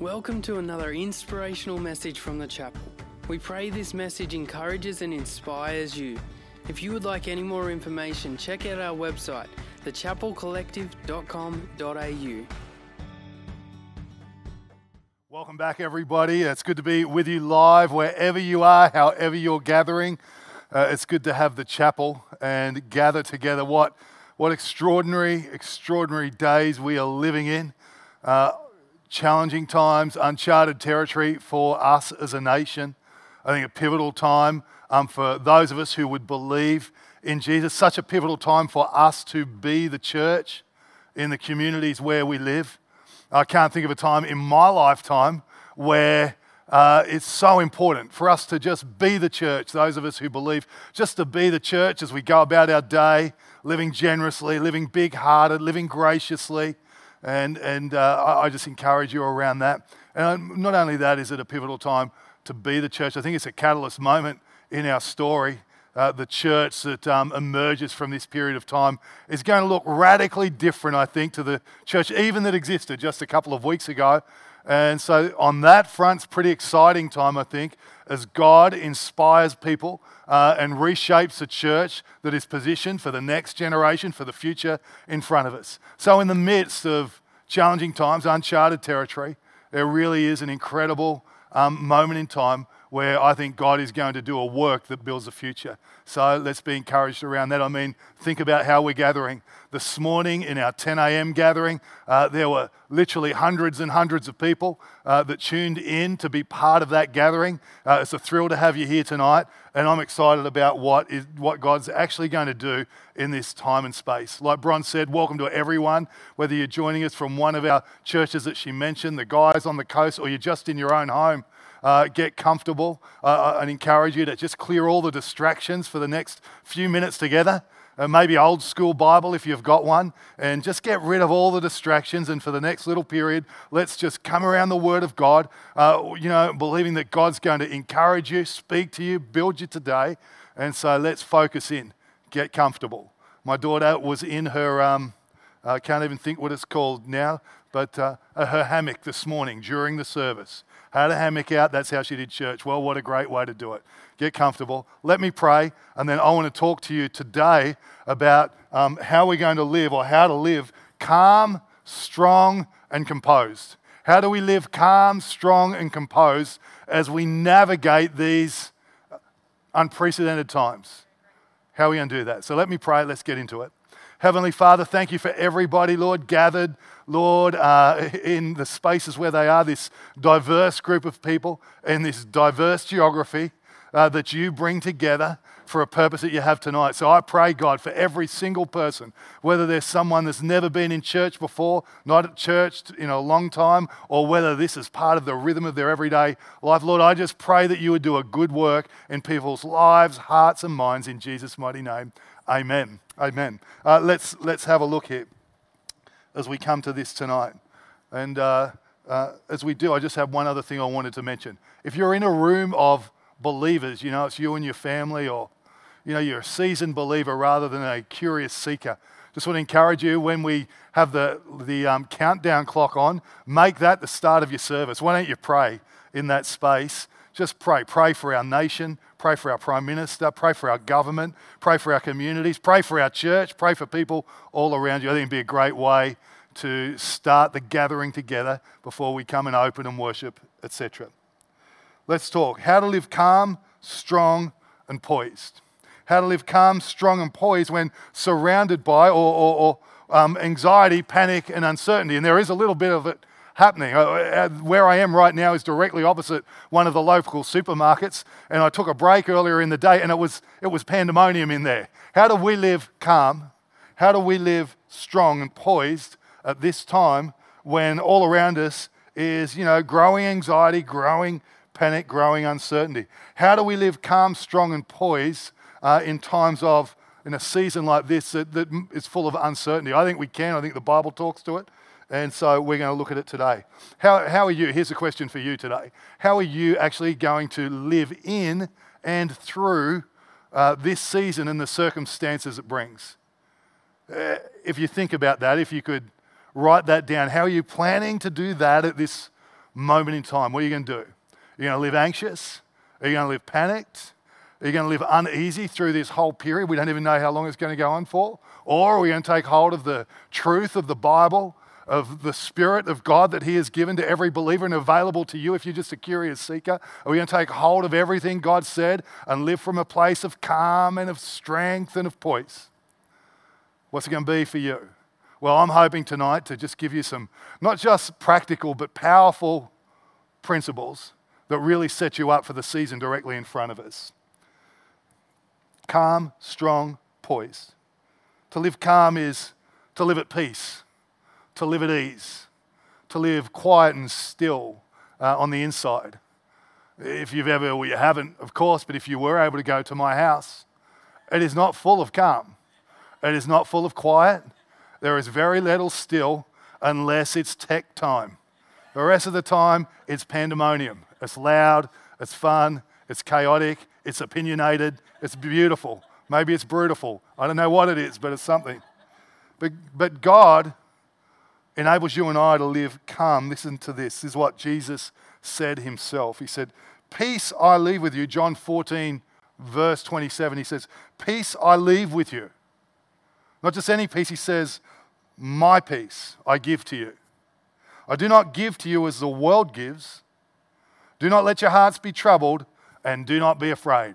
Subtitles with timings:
[0.00, 2.80] Welcome to another inspirational message from the chapel.
[3.28, 6.18] We pray this message encourages and inspires you.
[6.68, 9.48] If you would like any more information, check out our website,
[9.84, 12.46] thechapelcollective.com.au.
[15.28, 16.44] Welcome back, everybody.
[16.44, 20.18] It's good to be with you live, wherever you are, however you're gathering.
[20.72, 23.66] Uh, it's good to have the chapel and gather together.
[23.66, 23.94] What,
[24.38, 27.74] what extraordinary, extraordinary days we are living in.
[28.24, 28.52] Uh,
[29.10, 32.94] challenging times, uncharted territory for us as a nation.
[33.44, 36.92] I think a pivotal time um, for those of us who would believe
[37.22, 37.74] in Jesus.
[37.74, 40.62] Such a pivotal time for us to be the church
[41.14, 42.78] in the communities where we live.
[43.32, 45.42] I can't think of a time in my lifetime
[45.74, 46.36] where
[46.68, 50.30] uh, it's so important for us to just be the church, those of us who
[50.30, 53.32] believe, just to be the church as we go about our day,
[53.64, 56.76] living generously, living big hearted, living graciously.
[57.22, 59.82] And, and uh, I just encourage you around that.
[60.14, 62.10] And not only that, is it a pivotal time
[62.44, 65.60] to be the church, I think it's a catalyst moment in our story.
[65.94, 69.82] Uh, the church that um, emerges from this period of time is going to look
[69.84, 73.88] radically different, I think, to the church even that existed just a couple of weeks
[73.88, 74.22] ago.
[74.64, 77.74] And so, on that front, it's pretty exciting time, I think,
[78.06, 83.54] as God inspires people uh, and reshapes a church that is positioned for the next
[83.54, 84.78] generation, for the future
[85.08, 85.78] in front of us.
[85.96, 87.19] So, in the midst of
[87.50, 89.36] challenging times, uncharted territory,
[89.72, 94.14] there really is an incredible um, moment in time where I think God is going
[94.14, 95.78] to do a work that builds a future.
[96.04, 97.62] So let's be encouraged around that.
[97.62, 99.42] I mean, think about how we're gathering.
[99.70, 101.32] This morning in our 10 a.m.
[101.32, 106.28] gathering, uh, there were literally hundreds and hundreds of people uh, that tuned in to
[106.28, 107.60] be part of that gathering.
[107.86, 111.28] Uh, it's a thrill to have you here tonight, and I'm excited about what, is,
[111.36, 114.40] what God's actually going to do in this time and space.
[114.40, 118.42] Like Bron said, welcome to everyone, whether you're joining us from one of our churches
[118.42, 121.44] that she mentioned, the guys on the coast, or you're just in your own home
[121.82, 123.02] uh, get comfortable.
[123.22, 127.18] Uh, and encourage you to just clear all the distractions for the next few minutes
[127.18, 127.62] together.
[127.98, 131.50] Uh, maybe old school Bible if you've got one, and just get rid of all
[131.50, 132.30] the distractions.
[132.30, 136.14] And for the next little period, let's just come around the Word of God, uh,
[136.18, 140.16] you know, believing that God's going to encourage you, speak to you, build you today.
[140.56, 141.92] And so let's focus in,
[142.30, 143.12] get comfortable.
[143.44, 145.12] My daughter was in her, um,
[145.62, 149.98] I can't even think what it's called now, but uh, her hammock this morning during
[149.98, 151.72] the service had a hammock out.
[151.72, 152.64] That's how she did church.
[152.64, 153.82] Well, what a great way to do it.
[154.18, 154.86] Get comfortable.
[155.02, 155.72] Let me pray.
[155.96, 159.64] And then I want to talk to you today about um, how we're going to
[159.64, 163.76] live or how to live calm, strong, and composed.
[164.04, 166.58] How do we live calm, strong, and composed
[166.88, 168.72] as we navigate these
[169.74, 171.04] unprecedented times?
[171.72, 172.44] How are we going to do that?
[172.44, 173.04] So let me pray.
[173.04, 173.70] Let's get into it.
[174.20, 176.76] Heavenly Father, thank you for everybody, Lord, gathered,
[177.06, 179.88] Lord, uh, in the spaces where they are, this
[180.20, 183.52] diverse group of people in this diverse geography
[183.94, 186.96] uh, that you bring together for a purpose that you have tonight.
[186.96, 191.00] So I pray, God, for every single person, whether there's someone that's never been in
[191.00, 195.24] church before, not at church in a long time, or whether this is part of
[195.24, 198.24] the rhythm of their everyday life, Lord, I just pray that you would do a
[198.24, 202.12] good work in people's lives, hearts, and minds in Jesus' mighty name.
[202.50, 202.98] Amen.
[203.16, 203.60] Amen.
[203.84, 205.28] Uh, let's, let's have a look here
[206.34, 207.52] as we come to this tonight.
[208.10, 208.72] And uh,
[209.08, 211.58] uh, as we do, I just have one other thing I wanted to mention.
[211.84, 215.48] If you're in a room of believers, you know, it's you and your family, or,
[216.04, 218.98] you know, you're a seasoned believer rather than a curious seeker,
[219.32, 223.78] just want to encourage you when we have the, the um, countdown clock on, make
[223.78, 225.00] that the start of your service.
[225.00, 225.78] Why don't you pray
[226.12, 227.06] in that space?
[227.40, 227.84] Just pray.
[227.84, 230.30] Pray for our nation, Pray for our Prime Minister.
[230.30, 231.34] Pray for our government.
[231.58, 232.58] Pray for our communities.
[232.58, 233.56] Pray for our church.
[233.56, 235.08] Pray for people all around you.
[235.08, 236.18] I think it'd be a great way
[236.56, 241.08] to start the gathering together before we come and open and worship, etc.
[242.06, 242.60] Let's talk.
[242.60, 244.52] How to live calm, strong,
[244.86, 245.62] and poised.
[246.04, 249.78] How to live calm, strong, and poised when surrounded by or, or, or
[250.10, 252.16] um, anxiety, panic, and uncertainty.
[252.16, 253.24] And there is a little bit of it
[253.54, 253.94] happening.
[253.94, 258.24] Uh, uh, where I am right now is directly opposite one of the local supermarkets,
[258.48, 261.50] and I took a break earlier in the day, and it was, it was pandemonium
[261.50, 261.88] in there.
[262.14, 263.50] How do we live calm?
[263.96, 269.56] How do we live strong and poised at this time when all around us is,
[269.56, 271.42] you know, growing anxiety, growing
[271.74, 273.06] panic, growing uncertainty?
[273.34, 275.52] How do we live calm, strong, and poised
[275.82, 276.96] uh, in times of,
[277.26, 279.92] in a season like this that, that is full of uncertainty?
[279.92, 280.54] I think we can.
[280.54, 281.68] I think the Bible talks to it.
[282.10, 283.62] And so we're going to look at it today.
[283.98, 284.72] How, how are you?
[284.72, 285.92] Here's a question for you today.
[286.18, 288.68] How are you actually going to live in
[289.04, 290.02] and through
[290.52, 293.16] uh, this season and the circumstances it brings?
[294.12, 296.10] Uh, if you think about that, if you could
[296.52, 299.30] write that down, how are you planning to do that at this
[299.72, 301.08] moment in time, what are you going to do?
[301.56, 302.60] You're going to live anxious?
[303.00, 304.14] Are you going to live panicked?
[304.60, 306.68] Are you going to live uneasy through this whole period?
[306.68, 308.40] We don't even know how long it's going to go on for.
[308.64, 311.54] Or are we going to take hold of the truth of the Bible,
[311.86, 315.38] of the Spirit of God that He has given to every believer and available to
[315.38, 316.80] you if you're just a curious seeker?
[317.04, 320.24] Are we going to take hold of everything God said and live from a place
[320.24, 322.68] of calm and of strength and of poise?
[323.90, 324.88] What's it going to be for you?
[325.40, 327.28] Well, I'm hoping tonight to just give you some,
[327.60, 329.72] not just practical, but powerful
[330.42, 331.12] principles
[331.48, 334.12] that really set you up for the season directly in front of us
[335.88, 337.74] calm, strong, poised.
[338.50, 339.54] To live calm is
[339.96, 340.84] to live at peace,
[341.54, 342.46] to live at ease,
[343.08, 344.82] to live quiet and still
[345.20, 346.18] uh, on the inside.
[346.98, 349.82] If you've ever, well, you haven't, of course, but if you were able to go
[349.82, 350.66] to my house,
[351.32, 352.56] it is not full of calm.
[353.22, 354.42] It is not full of quiet.
[355.00, 356.46] There is very little still
[356.82, 358.38] unless it's tech time.
[358.94, 361.04] The rest of the time, it's pandemonium.
[361.22, 361.88] It's loud,
[362.20, 366.02] it's fun, it's chaotic, it's opinionated, it's beautiful.
[366.28, 367.22] Maybe it's brutal.
[367.38, 368.82] I don't know what it is, but it's something.
[369.58, 370.74] But, but God
[371.80, 373.48] enables you and I to live calm.
[373.48, 374.20] Listen to this.
[374.20, 375.12] This is what Jesus
[375.42, 376.38] said himself.
[376.38, 376.72] He said,
[377.10, 378.26] Peace I leave with you.
[378.26, 379.22] John 14,
[379.58, 380.58] verse 27.
[380.58, 380.86] He says,
[381.18, 382.50] Peace I leave with you.
[383.62, 384.80] Not just any peace, he says,
[385.36, 387.12] My peace I give to you.
[388.08, 390.22] I do not give to you as the world gives.
[391.18, 392.64] Do not let your hearts be troubled,
[393.04, 394.14] and do not be afraid.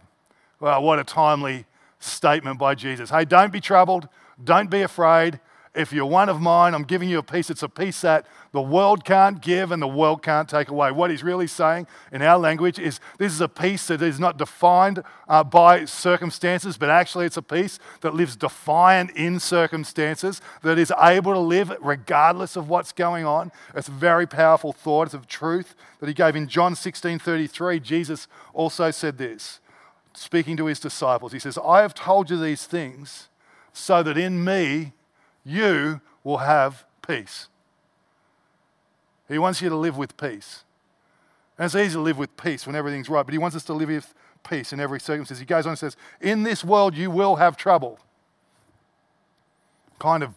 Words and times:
Well, 0.60 0.82
what 0.84 1.00
a 1.00 1.04
timely 1.04 1.66
statement 2.00 2.60
by 2.60 2.76
Jesus. 2.76 3.10
Hey, 3.10 3.26
don't 3.26 3.54
be 3.54 3.62
troubled, 3.62 4.10
don't 4.44 4.70
be 4.70 4.82
afraid. 4.82 5.40
If 5.76 5.92
you're 5.92 6.06
one 6.06 6.30
of 6.30 6.40
mine, 6.40 6.74
I'm 6.74 6.84
giving 6.84 7.10
you 7.10 7.20
a 7.20 7.24
peace. 7.24 7.50
It's 7.50 7.64
a 7.64 7.70
peace 7.70 8.02
that 8.02 8.26
the 8.52 8.62
world 8.62 9.04
can't 9.04 9.42
give 9.42 9.72
and 9.72 9.82
the 9.82 9.88
world 9.88 10.24
can't 10.24 10.48
take 10.48 10.70
away. 10.70 10.92
What 10.92 11.12
he's 11.12 11.24
really 11.24 11.48
saying 11.48 11.88
in 12.12 12.22
our 12.22 12.38
language 12.38 12.80
is 12.80 13.00
this 13.18 13.34
is 13.34 13.42
a 13.42 13.50
peace 13.50 13.88
that 13.88 14.02
is 14.02 14.20
not 14.20 14.38
defined 14.38 15.04
uh, 15.28 15.44
by 15.44 15.86
circumstances, 15.86 16.78
but 16.78 16.90
actually 16.90 17.26
it's 17.26 17.38
a 17.38 17.42
peace 17.42 17.80
that 18.02 18.14
lives 18.14 18.36
defiant 18.36 19.12
in 19.12 19.40
circumstances, 19.40 20.42
that 20.62 20.80
is 20.80 20.94
able 21.02 21.34
to 21.34 21.40
live 21.40 21.76
regardless 21.82 22.56
of 22.56 22.70
what's 22.70 22.92
going 22.92 23.26
on. 23.26 23.52
It's 23.76 23.90
a 23.90 23.92
very 23.92 24.26
powerful 24.26 24.72
thought. 24.72 25.08
It's 25.08 25.14
of 25.14 25.28
truth 25.28 25.76
that 26.00 26.08
he 26.08 26.14
gave 26.14 26.36
in 26.36 26.48
John 26.48 26.76
16 26.76 27.20
33. 27.20 27.80
Jesus 27.80 28.28
also 28.54 28.92
said 28.92 29.18
this, 29.18 29.60
speaking 30.14 30.56
to 30.58 30.66
his 30.66 30.80
disciples. 30.80 31.34
He 31.34 31.40
says, 31.40 31.58
I 31.58 31.82
have 31.82 31.94
told 31.94 32.30
you 32.30 32.40
these 32.40 32.66
things 32.66 33.30
so 33.74 34.02
that 34.04 34.18
in 34.18 34.44
me, 34.44 34.94
you 35.46 36.02
will 36.24 36.38
have 36.38 36.86
peace. 37.06 37.48
He 39.28 39.38
wants 39.38 39.62
you 39.62 39.70
to 39.70 39.76
live 39.76 39.98
with 39.98 40.18
peace. 40.18 40.64
And 41.58 41.66
it's 41.66 41.76
easy 41.76 41.94
to 41.94 42.02
live 42.02 42.18
with 42.18 42.36
peace 42.36 42.68
when 42.68 42.76
everything's 42.76 43.10
right, 43.10 43.26
but 43.26 43.34
he 43.34 43.38
wants 43.38 43.56
us 43.56 43.64
to 43.66 43.74
live 43.74 43.90
with 43.90 44.14
peace 44.48 44.74
in 44.74 44.80
every 44.80 45.00
circumstance. 45.00 45.40
He 45.40 45.46
goes 45.46 45.66
on 45.66 45.72
and 45.72 45.80
says, 45.80 45.96
In 46.20 46.44
this 46.44 46.64
world 46.64 46.96
you 46.96 47.10
will 47.10 47.38
have 47.38 47.56
trouble. 47.56 48.00
Kind 50.00 50.24
of 50.24 50.34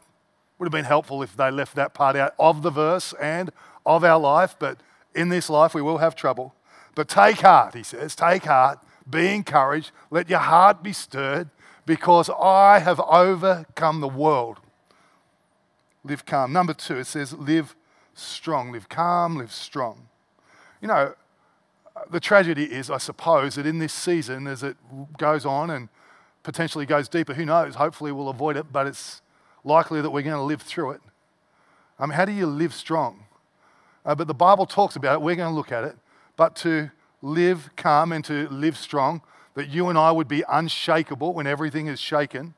would 0.59 0.67
have 0.67 0.73
been 0.73 0.85
helpful 0.85 1.23
if 1.23 1.37
they 1.37 1.51
left 1.51 1.75
that 1.77 1.95
part 1.95 2.17
out 2.17 2.35
of 2.39 2.63
the 2.63 2.71
verse 2.71 3.15
and 3.21 3.51
of 3.87 4.05
our 4.05 4.19
life, 4.19 4.57
but 4.59 4.79
in 5.15 5.29
this 5.29 5.49
life 5.49 5.75
we 5.75 5.83
will 5.83 5.99
have 5.99 6.15
trouble. 6.15 6.55
But 6.95 7.09
take 7.09 7.41
heart, 7.41 7.75
he 7.75 7.83
says, 7.83 8.17
take 8.17 8.45
heart, 8.45 8.81
be 9.09 9.35
encouraged, 9.35 9.93
let 10.11 10.29
your 10.29 10.41
heart 10.41 10.83
be 10.83 10.93
stirred, 10.93 11.49
because 11.87 12.29
I 12.29 12.81
have 12.81 13.01
overcome 13.01 14.01
the 14.01 14.09
world 14.09 14.59
live 16.09 16.25
calm. 16.25 16.53
Number 16.53 16.75
two, 16.75 16.97
it 16.97 17.05
says 17.05 17.33
live 17.33 17.77
strong. 18.15 18.73
Live 18.73 18.89
calm, 18.89 19.37
live 19.37 19.53
strong. 19.53 20.09
You 20.81 20.89
know, 20.89 21.15
the 22.11 22.21
tragedy 22.21 22.65
is, 22.65 22.91
I 22.91 22.99
suppose, 22.99 23.57
that 23.57 23.67
in 23.67 23.79
this 23.79 23.93
season, 23.93 24.47
as 24.47 24.63
it 24.63 24.77
goes 25.19 25.45
on 25.45 25.71
and 25.71 25.89
potentially 26.43 26.87
goes 26.87 27.09
deeper, 27.09 27.35
who 27.35 27.45
knows? 27.45 27.75
Hopefully, 27.75 28.13
we'll 28.13 28.29
avoid 28.29 28.57
it, 28.57 28.73
but 28.73 28.87
it's 28.87 29.23
likely 29.65 30.01
that 30.01 30.11
we're 30.11 30.23
going 30.23 30.37
to 30.37 30.43
live 30.43 30.63
through 30.63 30.93
it. 30.93 31.01
How 31.99 32.25
do 32.25 32.33
you 32.33 32.47
live 32.47 32.73
strong? 32.73 33.25
Uh, 34.05 34.15
but 34.15 34.27
the 34.27 34.35
Bible 34.35 34.67
talks 34.67 34.97
about 34.97 35.15
it. 35.15 35.23
We're 35.23 35.35
going 35.37 35.51
to 35.51 35.55
look 35.55 35.73
at 35.73 35.85
it. 35.85 35.97
But 36.37 36.55
to 36.57 36.91
live 37.21 37.71
calm 37.77 38.13
and 38.13 38.25
to 38.27 38.49
live 38.49 38.77
strong, 38.77 39.23
that 39.55 39.69
you 39.69 39.89
and 39.89 39.99
I 39.99 40.13
would 40.13 40.29
be 40.29 40.45
unshakable 40.49 41.35
when 41.35 41.47
everything 41.47 41.89
is 41.89 42.01
shaken, 42.01 42.55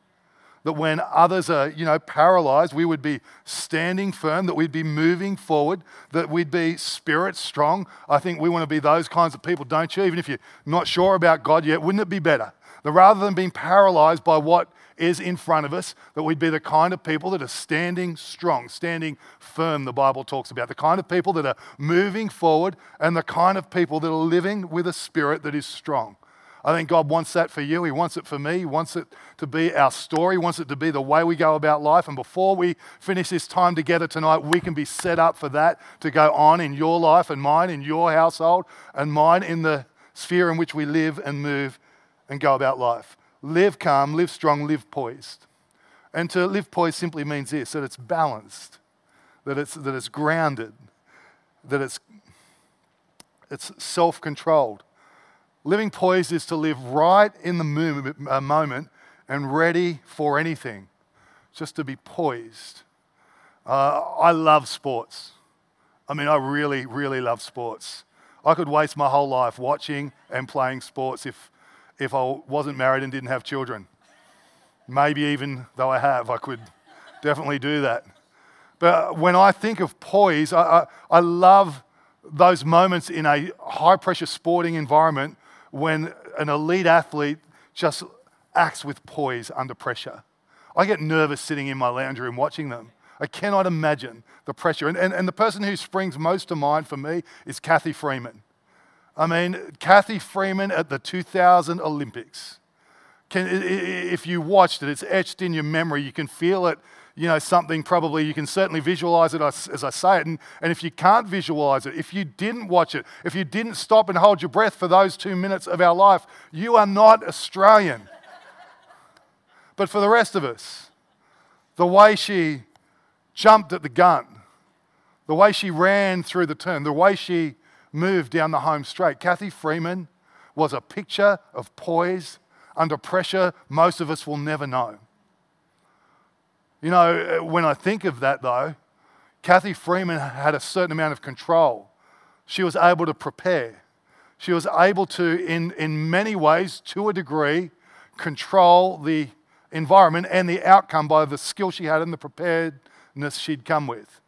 that 0.65 0.75
when 0.75 1.01
others 1.13 1.49
are, 1.49 1.71
you 1.71 1.85
know, 1.85 1.99
paralyzed, 1.99 2.73
we 2.73 2.85
would 2.85 3.03
be 3.03 3.21
standing 3.45 4.13
firm, 4.13 4.47
that 4.47 4.55
we'd 4.55 4.73
be 4.73 4.83
moving 4.83 5.37
forward, 5.37 5.83
that 6.13 6.29
we'd 6.29 6.51
be 6.51 6.77
spirit 6.77 7.37
strong. 7.37 7.87
I 8.09 8.19
think 8.19 8.41
we 8.41 8.49
want 8.49 8.63
to 8.63 8.67
be 8.67 8.79
those 8.79 9.09
kinds 9.09 9.35
of 9.35 9.43
people, 9.43 9.65
don't 9.65 9.97
you? 9.97 10.05
Even 10.05 10.19
if 10.19 10.29
you're 10.29 10.39
not 10.67 10.87
sure 10.87 11.15
about 11.15 11.43
God 11.43 11.65
yet, 11.65 11.83
wouldn't 11.83 12.03
it 12.03 12.09
be 12.09 12.19
better 12.19 12.53
that 12.83 12.93
rather 12.93 13.21
than 13.21 13.35
being 13.35 13.51
paralyzed 13.51 14.25
by 14.25 14.37
what 14.37 14.69
is 14.97 15.19
in 15.19 15.37
front 15.37 15.65
of 15.65 15.73
us, 15.73 15.95
that 16.15 16.23
we'd 16.23 16.39
be 16.39 16.51
the 16.51 16.61
kind 16.61 16.93
of 16.93 17.03
people 17.03 17.31
that 17.31 17.41
are 17.41 17.49
standing 17.49 18.17
strong, 18.17 18.69
standing 18.69 19.17
firm, 19.39 19.85
the 19.85 19.93
Bible 19.93 20.25
talks 20.25 20.51
about, 20.51 20.69
the 20.69 20.75
kind 20.75 21.01
of 21.01 21.09
people 21.09 21.33
that 21.33 21.47
are 21.47 21.57
moving 21.79 22.29
forward, 22.29 22.77
and 22.99 23.17
the 23.17 23.23
kind 23.23 23.57
of 23.57 23.71
people 23.71 23.99
that 24.01 24.09
are 24.09 24.13
living 24.13 24.69
with 24.69 24.87
a 24.87 24.93
spirit 24.93 25.43
that 25.43 25.55
is 25.55 25.65
strong. 25.65 26.17
I 26.65 26.77
think 26.77 26.89
God 26.89 27.09
wants 27.09 27.33
that 27.33 27.51
for 27.51 27.63
you. 27.63 27.85
He 27.85 27.91
wants 27.91 28.17
it 28.17 28.27
for 28.27 28.39
me. 28.39 28.59
He 28.59 28.65
wants 28.67 28.95
it 28.95 29.07
to 29.39 29.47
be 29.47 29.75
our 29.75 29.91
story. 29.91 30.35
He 30.35 30.39
wants 30.39 30.59
it 30.59 30.69
to 30.69 30.77
be 30.77 30.91
the 30.91 31.01
way 31.01 31.25
we 31.25 31.37
go 31.37 31.55
about 31.55 31.83
life. 31.83 32.07
And 32.07 32.17
before 32.17 32.55
we 32.55 32.77
finish 32.99 33.31
this 33.31 33.47
time 33.47 33.75
together 33.75 34.07
tonight, 34.07 34.39
we 34.39 34.61
can 34.61 34.75
be 34.75 34.85
set 34.85 35.19
up 35.19 35.39
for 35.39 35.49
that 35.51 35.81
to 36.01 36.11
go 36.11 36.33
on 36.33 36.61
in 36.61 36.75
your 36.75 37.01
life 37.01 37.31
and 37.31 37.41
mine, 37.41 37.71
in 37.71 37.81
your 37.81 38.13
household, 38.13 38.67
and 38.95 39.13
mine 39.13 39.43
in 39.43 39.63
the 39.63 39.87
sphere 40.13 40.51
in 40.51 40.59
which 40.59 40.75
we 40.75 40.85
live 40.85 41.19
and 41.25 41.41
move 41.41 41.79
and 42.29 42.41
go 42.41 42.55
about 42.55 42.79
life. 42.79 43.17
Live 43.43 43.79
calm, 43.79 44.15
live 44.15 44.31
strong, 44.31 44.67
live 44.67 44.91
poised. 44.91 45.47
And 46.13 46.29
to 46.31 46.47
live 46.47 46.71
poised 46.71 46.99
simply 46.99 47.25
means 47.25 47.51
this 47.51 47.73
that 47.73 47.83
it's 47.83 47.97
balanced, 47.97 48.79
that 49.47 49.57
it's, 49.57 49.75
that 49.75 49.95
it's 49.95 50.09
grounded, 50.09 50.75
that 51.65 51.81
it's, 51.81 52.01
it's 53.51 53.73
self 53.83 54.21
controlled 54.21 54.85
Living 55.65 55.91
poised 55.91 56.33
is 56.33 56.47
to 56.47 56.57
live 56.57 56.83
right 56.85 57.33
in 57.43 57.59
the 57.59 58.15
uh, 58.29 58.41
moment 58.41 58.89
and 59.29 59.55
ready 59.55 60.01
for 60.05 60.39
anything, 60.39 60.89
just 61.53 61.77
to 61.77 61.85
be 61.85 61.97
poised. 61.97 62.83
Uh, 63.67 64.01
I 64.19 64.31
love 64.31 64.67
sports. 64.69 65.33
I 66.09 66.15
mean, 66.15 66.29
I 66.29 66.37
really, 66.37 66.87
really 66.87 67.21
love 67.21 67.43
sports. 67.43 68.05
I 68.45 68.55
could 68.55 68.69
waste 68.69 68.97
my 68.97 69.09
whole 69.09 69.29
life 69.29 69.59
watching 69.59 70.13
and 70.31 70.49
playing 70.49 70.81
sports 70.81 71.27
if, 71.27 71.51
if 71.99 72.15
I 72.15 72.41
wasn't 72.49 72.79
married 72.79 73.03
and 73.03 73.13
didn't 73.13 73.29
have 73.29 73.45
children. 73.45 73.87
Maybe 74.89 75.23
even 75.23 75.67
though 75.77 75.91
I 75.91 75.99
have, 75.99 76.31
I 76.31 76.39
could 76.39 76.61
definitely 77.23 77.59
do 77.59 77.83
that. 77.83 78.05
But 78.79 79.19
when 79.19 79.37
I 79.37 79.53
think 79.53 79.79
of 79.81 80.01
poise, 80.01 80.55
I, 80.55 80.63
I, 80.63 80.87
I 81.11 81.21
love 81.21 81.83
those 82.25 82.65
moments 82.65 83.11
in 83.11 83.27
a 83.27 83.51
high 83.61 83.97
pressure 83.97 84.27
sporting 84.27 84.75
environment 84.75 85.37
when 85.71 86.13
an 86.39 86.49
elite 86.49 86.87
athlete 86.87 87.39
just 87.75 88.03
acts 88.55 88.85
with 88.85 89.05
poise 89.07 89.51
under 89.55 89.75
pressure. 89.75 90.25
I 90.77 90.87
get 90.87 91.01
nervous 91.01 91.41
sitting 91.41 91.67
in 91.67 91.79
my 91.79 91.89
lounge 91.89 92.19
room 92.19 92.37
watching 92.37 92.69
them. 92.69 92.93
I 93.19 93.27
cannot 93.27 93.67
imagine 93.67 94.23
the 94.47 94.55
pressure. 94.55 94.89
And, 94.89 94.97
and, 94.97 95.13
and 95.13 95.29
the 95.29 95.33
person 95.33 95.63
who 95.63 95.77
springs 95.77 96.19
most 96.19 96.49
to 96.49 96.57
mind 96.57 96.89
for 96.89 96.97
me 96.97 97.23
is 97.45 97.61
Cathy 97.61 97.93
Freeman. 97.93 98.43
I 99.17 99.27
mean, 99.27 99.73
Cathy 99.79 100.19
Freeman 100.19 100.71
at 100.71 100.89
the 100.89 100.99
2000 100.99 101.81
Olympics. 101.81 102.59
Can, 103.29 103.47
if 103.47 104.27
you 104.27 104.41
watched 104.41 104.83
it, 104.83 104.89
it's 104.89 105.05
etched 105.07 105.43
in 105.43 105.53
your 105.53 105.63
memory. 105.63 106.03
You 106.03 106.13
can 106.13 106.27
feel 106.27 106.67
it 106.67 106.79
you 107.15 107.27
know, 107.27 107.39
something 107.39 107.83
probably 107.83 108.25
you 108.25 108.35
can 108.35 108.47
certainly 108.47 108.81
visualize 108.81 109.35
it 109.35 109.43
as, 109.43 109.85
I 109.85 109.91
say 109.91 110.21
it. 110.21 110.27
And, 110.27 110.39
and 110.63 110.73
if 110.73 110.83
you 110.83 110.91
can't 110.91 111.27
visualize 111.27 111.87
it, 111.87 111.95
if 111.95 112.15
you 112.15 112.25
didn't 112.25 112.69
watch 112.69 112.95
it, 112.95 113.05
if 113.25 113.35
you 113.35 113.45
didn't 113.45 113.75
stop 113.75 114.09
and 114.09 114.17
hold 114.17 114.43
your 114.43 114.49
breath 114.49 114.75
for 114.75 114.89
those 114.89 115.17
two 115.17 115.37
minutes 115.37 115.67
of 115.67 115.81
our 115.81 115.95
life, 115.95 116.27
you 116.53 116.77
are 116.77 116.87
not 116.87 117.27
Australian. 117.27 118.03
but 119.77 119.89
for 119.89 120.01
the 120.01 120.09
rest 120.09 120.35
of 120.35 120.45
us, 120.45 120.91
the 121.77 121.87
way 121.87 122.15
she 122.17 122.63
jumped 123.35 123.73
at 123.73 123.83
the 123.83 123.89
gun, 123.89 124.27
the 125.27 125.35
way 125.35 125.53
she 125.53 125.71
ran 125.71 126.23
through 126.23 126.47
the 126.47 126.55
turn, 126.55 126.83
the 126.83 126.93
way 126.93 127.15
she 127.15 127.55
moved 127.93 128.33
down 128.33 128.51
the 128.51 128.61
home 128.61 128.85
straight, 128.85 129.21
Cathy 129.21 129.51
Freeman 129.51 130.09
was 130.55 130.73
a 130.73 130.81
picture 130.81 131.39
of 131.55 131.75
poise 131.77 132.39
under 132.77 132.97
pressure 132.97 133.53
most 133.69 134.01
of 134.01 134.11
us 134.11 134.27
will 134.27 134.37
never 134.37 134.67
know. 134.67 134.99
You 136.83 136.91
know, 136.91 137.39
uh, 137.41 137.45
when 137.45 137.65
I 137.65 137.75
think 137.75 138.05
of 138.05 138.21
that 138.21 138.43
though, 138.43 138.75
Cathy 139.43 139.73
Freeman 139.73 140.19
had 140.19 140.55
a 140.55 140.61
certain 140.61 140.93
amount 140.93 141.13
of 141.13 141.23
control. 141.23 141.91
She 142.47 142.63
was 142.63 142.77
able 142.77 143.07
to 143.07 143.15
prepare. 143.15 143.83
She 144.39 144.53
was 144.53 144.67
able 144.79 145.07
to, 145.07 145.45
in, 145.45 145.73
in 145.73 146.09
many 146.09 146.35
ways, 146.35 146.81
to 146.87 147.09
a 147.09 147.13
degree, 147.13 147.71
control 148.17 148.99
the 148.99 149.29
environment 149.73 150.27
and 150.31 150.49
the 150.49 150.63
outcome 150.65 151.09
by 151.09 151.25
the 151.25 151.39
skill 151.39 151.71
she 151.71 151.85
had 151.85 152.03
and 152.03 152.13
the 152.13 152.19
preparedness 152.19 153.39
she'd 153.39 153.65
come 153.65 153.87
with. 153.87 154.21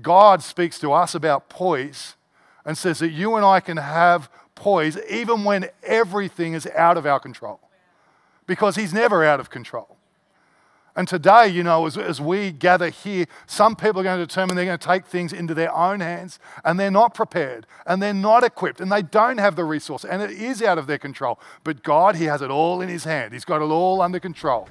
God 0.00 0.42
speaks 0.42 0.78
to 0.80 0.92
us 0.92 1.14
about 1.14 1.48
poise 1.48 2.14
and 2.64 2.78
says 2.78 2.98
that 3.00 3.10
you 3.10 3.34
and 3.34 3.44
I 3.44 3.60
can 3.60 3.76
have 3.76 4.30
poise 4.54 4.98
even 5.10 5.44
when 5.44 5.68
everything 5.82 6.54
is 6.54 6.66
out 6.68 6.96
of 6.96 7.06
our 7.06 7.20
control 7.20 7.60
because 8.46 8.76
He's 8.76 8.92
never 8.92 9.24
out 9.24 9.40
of 9.40 9.50
control. 9.50 9.93
And 10.96 11.08
today, 11.08 11.48
you 11.48 11.62
know, 11.62 11.86
as, 11.86 11.98
as 11.98 12.20
we 12.20 12.52
gather 12.52 12.88
here, 12.88 13.26
some 13.46 13.74
people 13.74 14.00
are 14.00 14.04
going 14.04 14.20
to 14.20 14.26
determine 14.26 14.54
they're 14.54 14.64
going 14.64 14.78
to 14.78 14.86
take 14.86 15.06
things 15.06 15.32
into 15.32 15.52
their 15.52 15.74
own 15.74 16.00
hands 16.00 16.38
and 16.64 16.78
they're 16.78 16.90
not 16.90 17.14
prepared 17.14 17.66
and 17.86 18.00
they're 18.00 18.14
not 18.14 18.44
equipped 18.44 18.80
and 18.80 18.92
they 18.92 19.02
don't 19.02 19.38
have 19.38 19.56
the 19.56 19.64
resource 19.64 20.04
and 20.04 20.22
it 20.22 20.30
is 20.30 20.62
out 20.62 20.78
of 20.78 20.86
their 20.86 20.98
control. 20.98 21.40
But 21.64 21.82
God, 21.82 22.16
He 22.16 22.24
has 22.24 22.42
it 22.42 22.50
all 22.50 22.80
in 22.80 22.88
His 22.88 23.04
hand, 23.04 23.32
He's 23.32 23.44
got 23.44 23.60
it 23.60 23.64
all 23.64 24.00
under 24.00 24.20
control. 24.20 24.68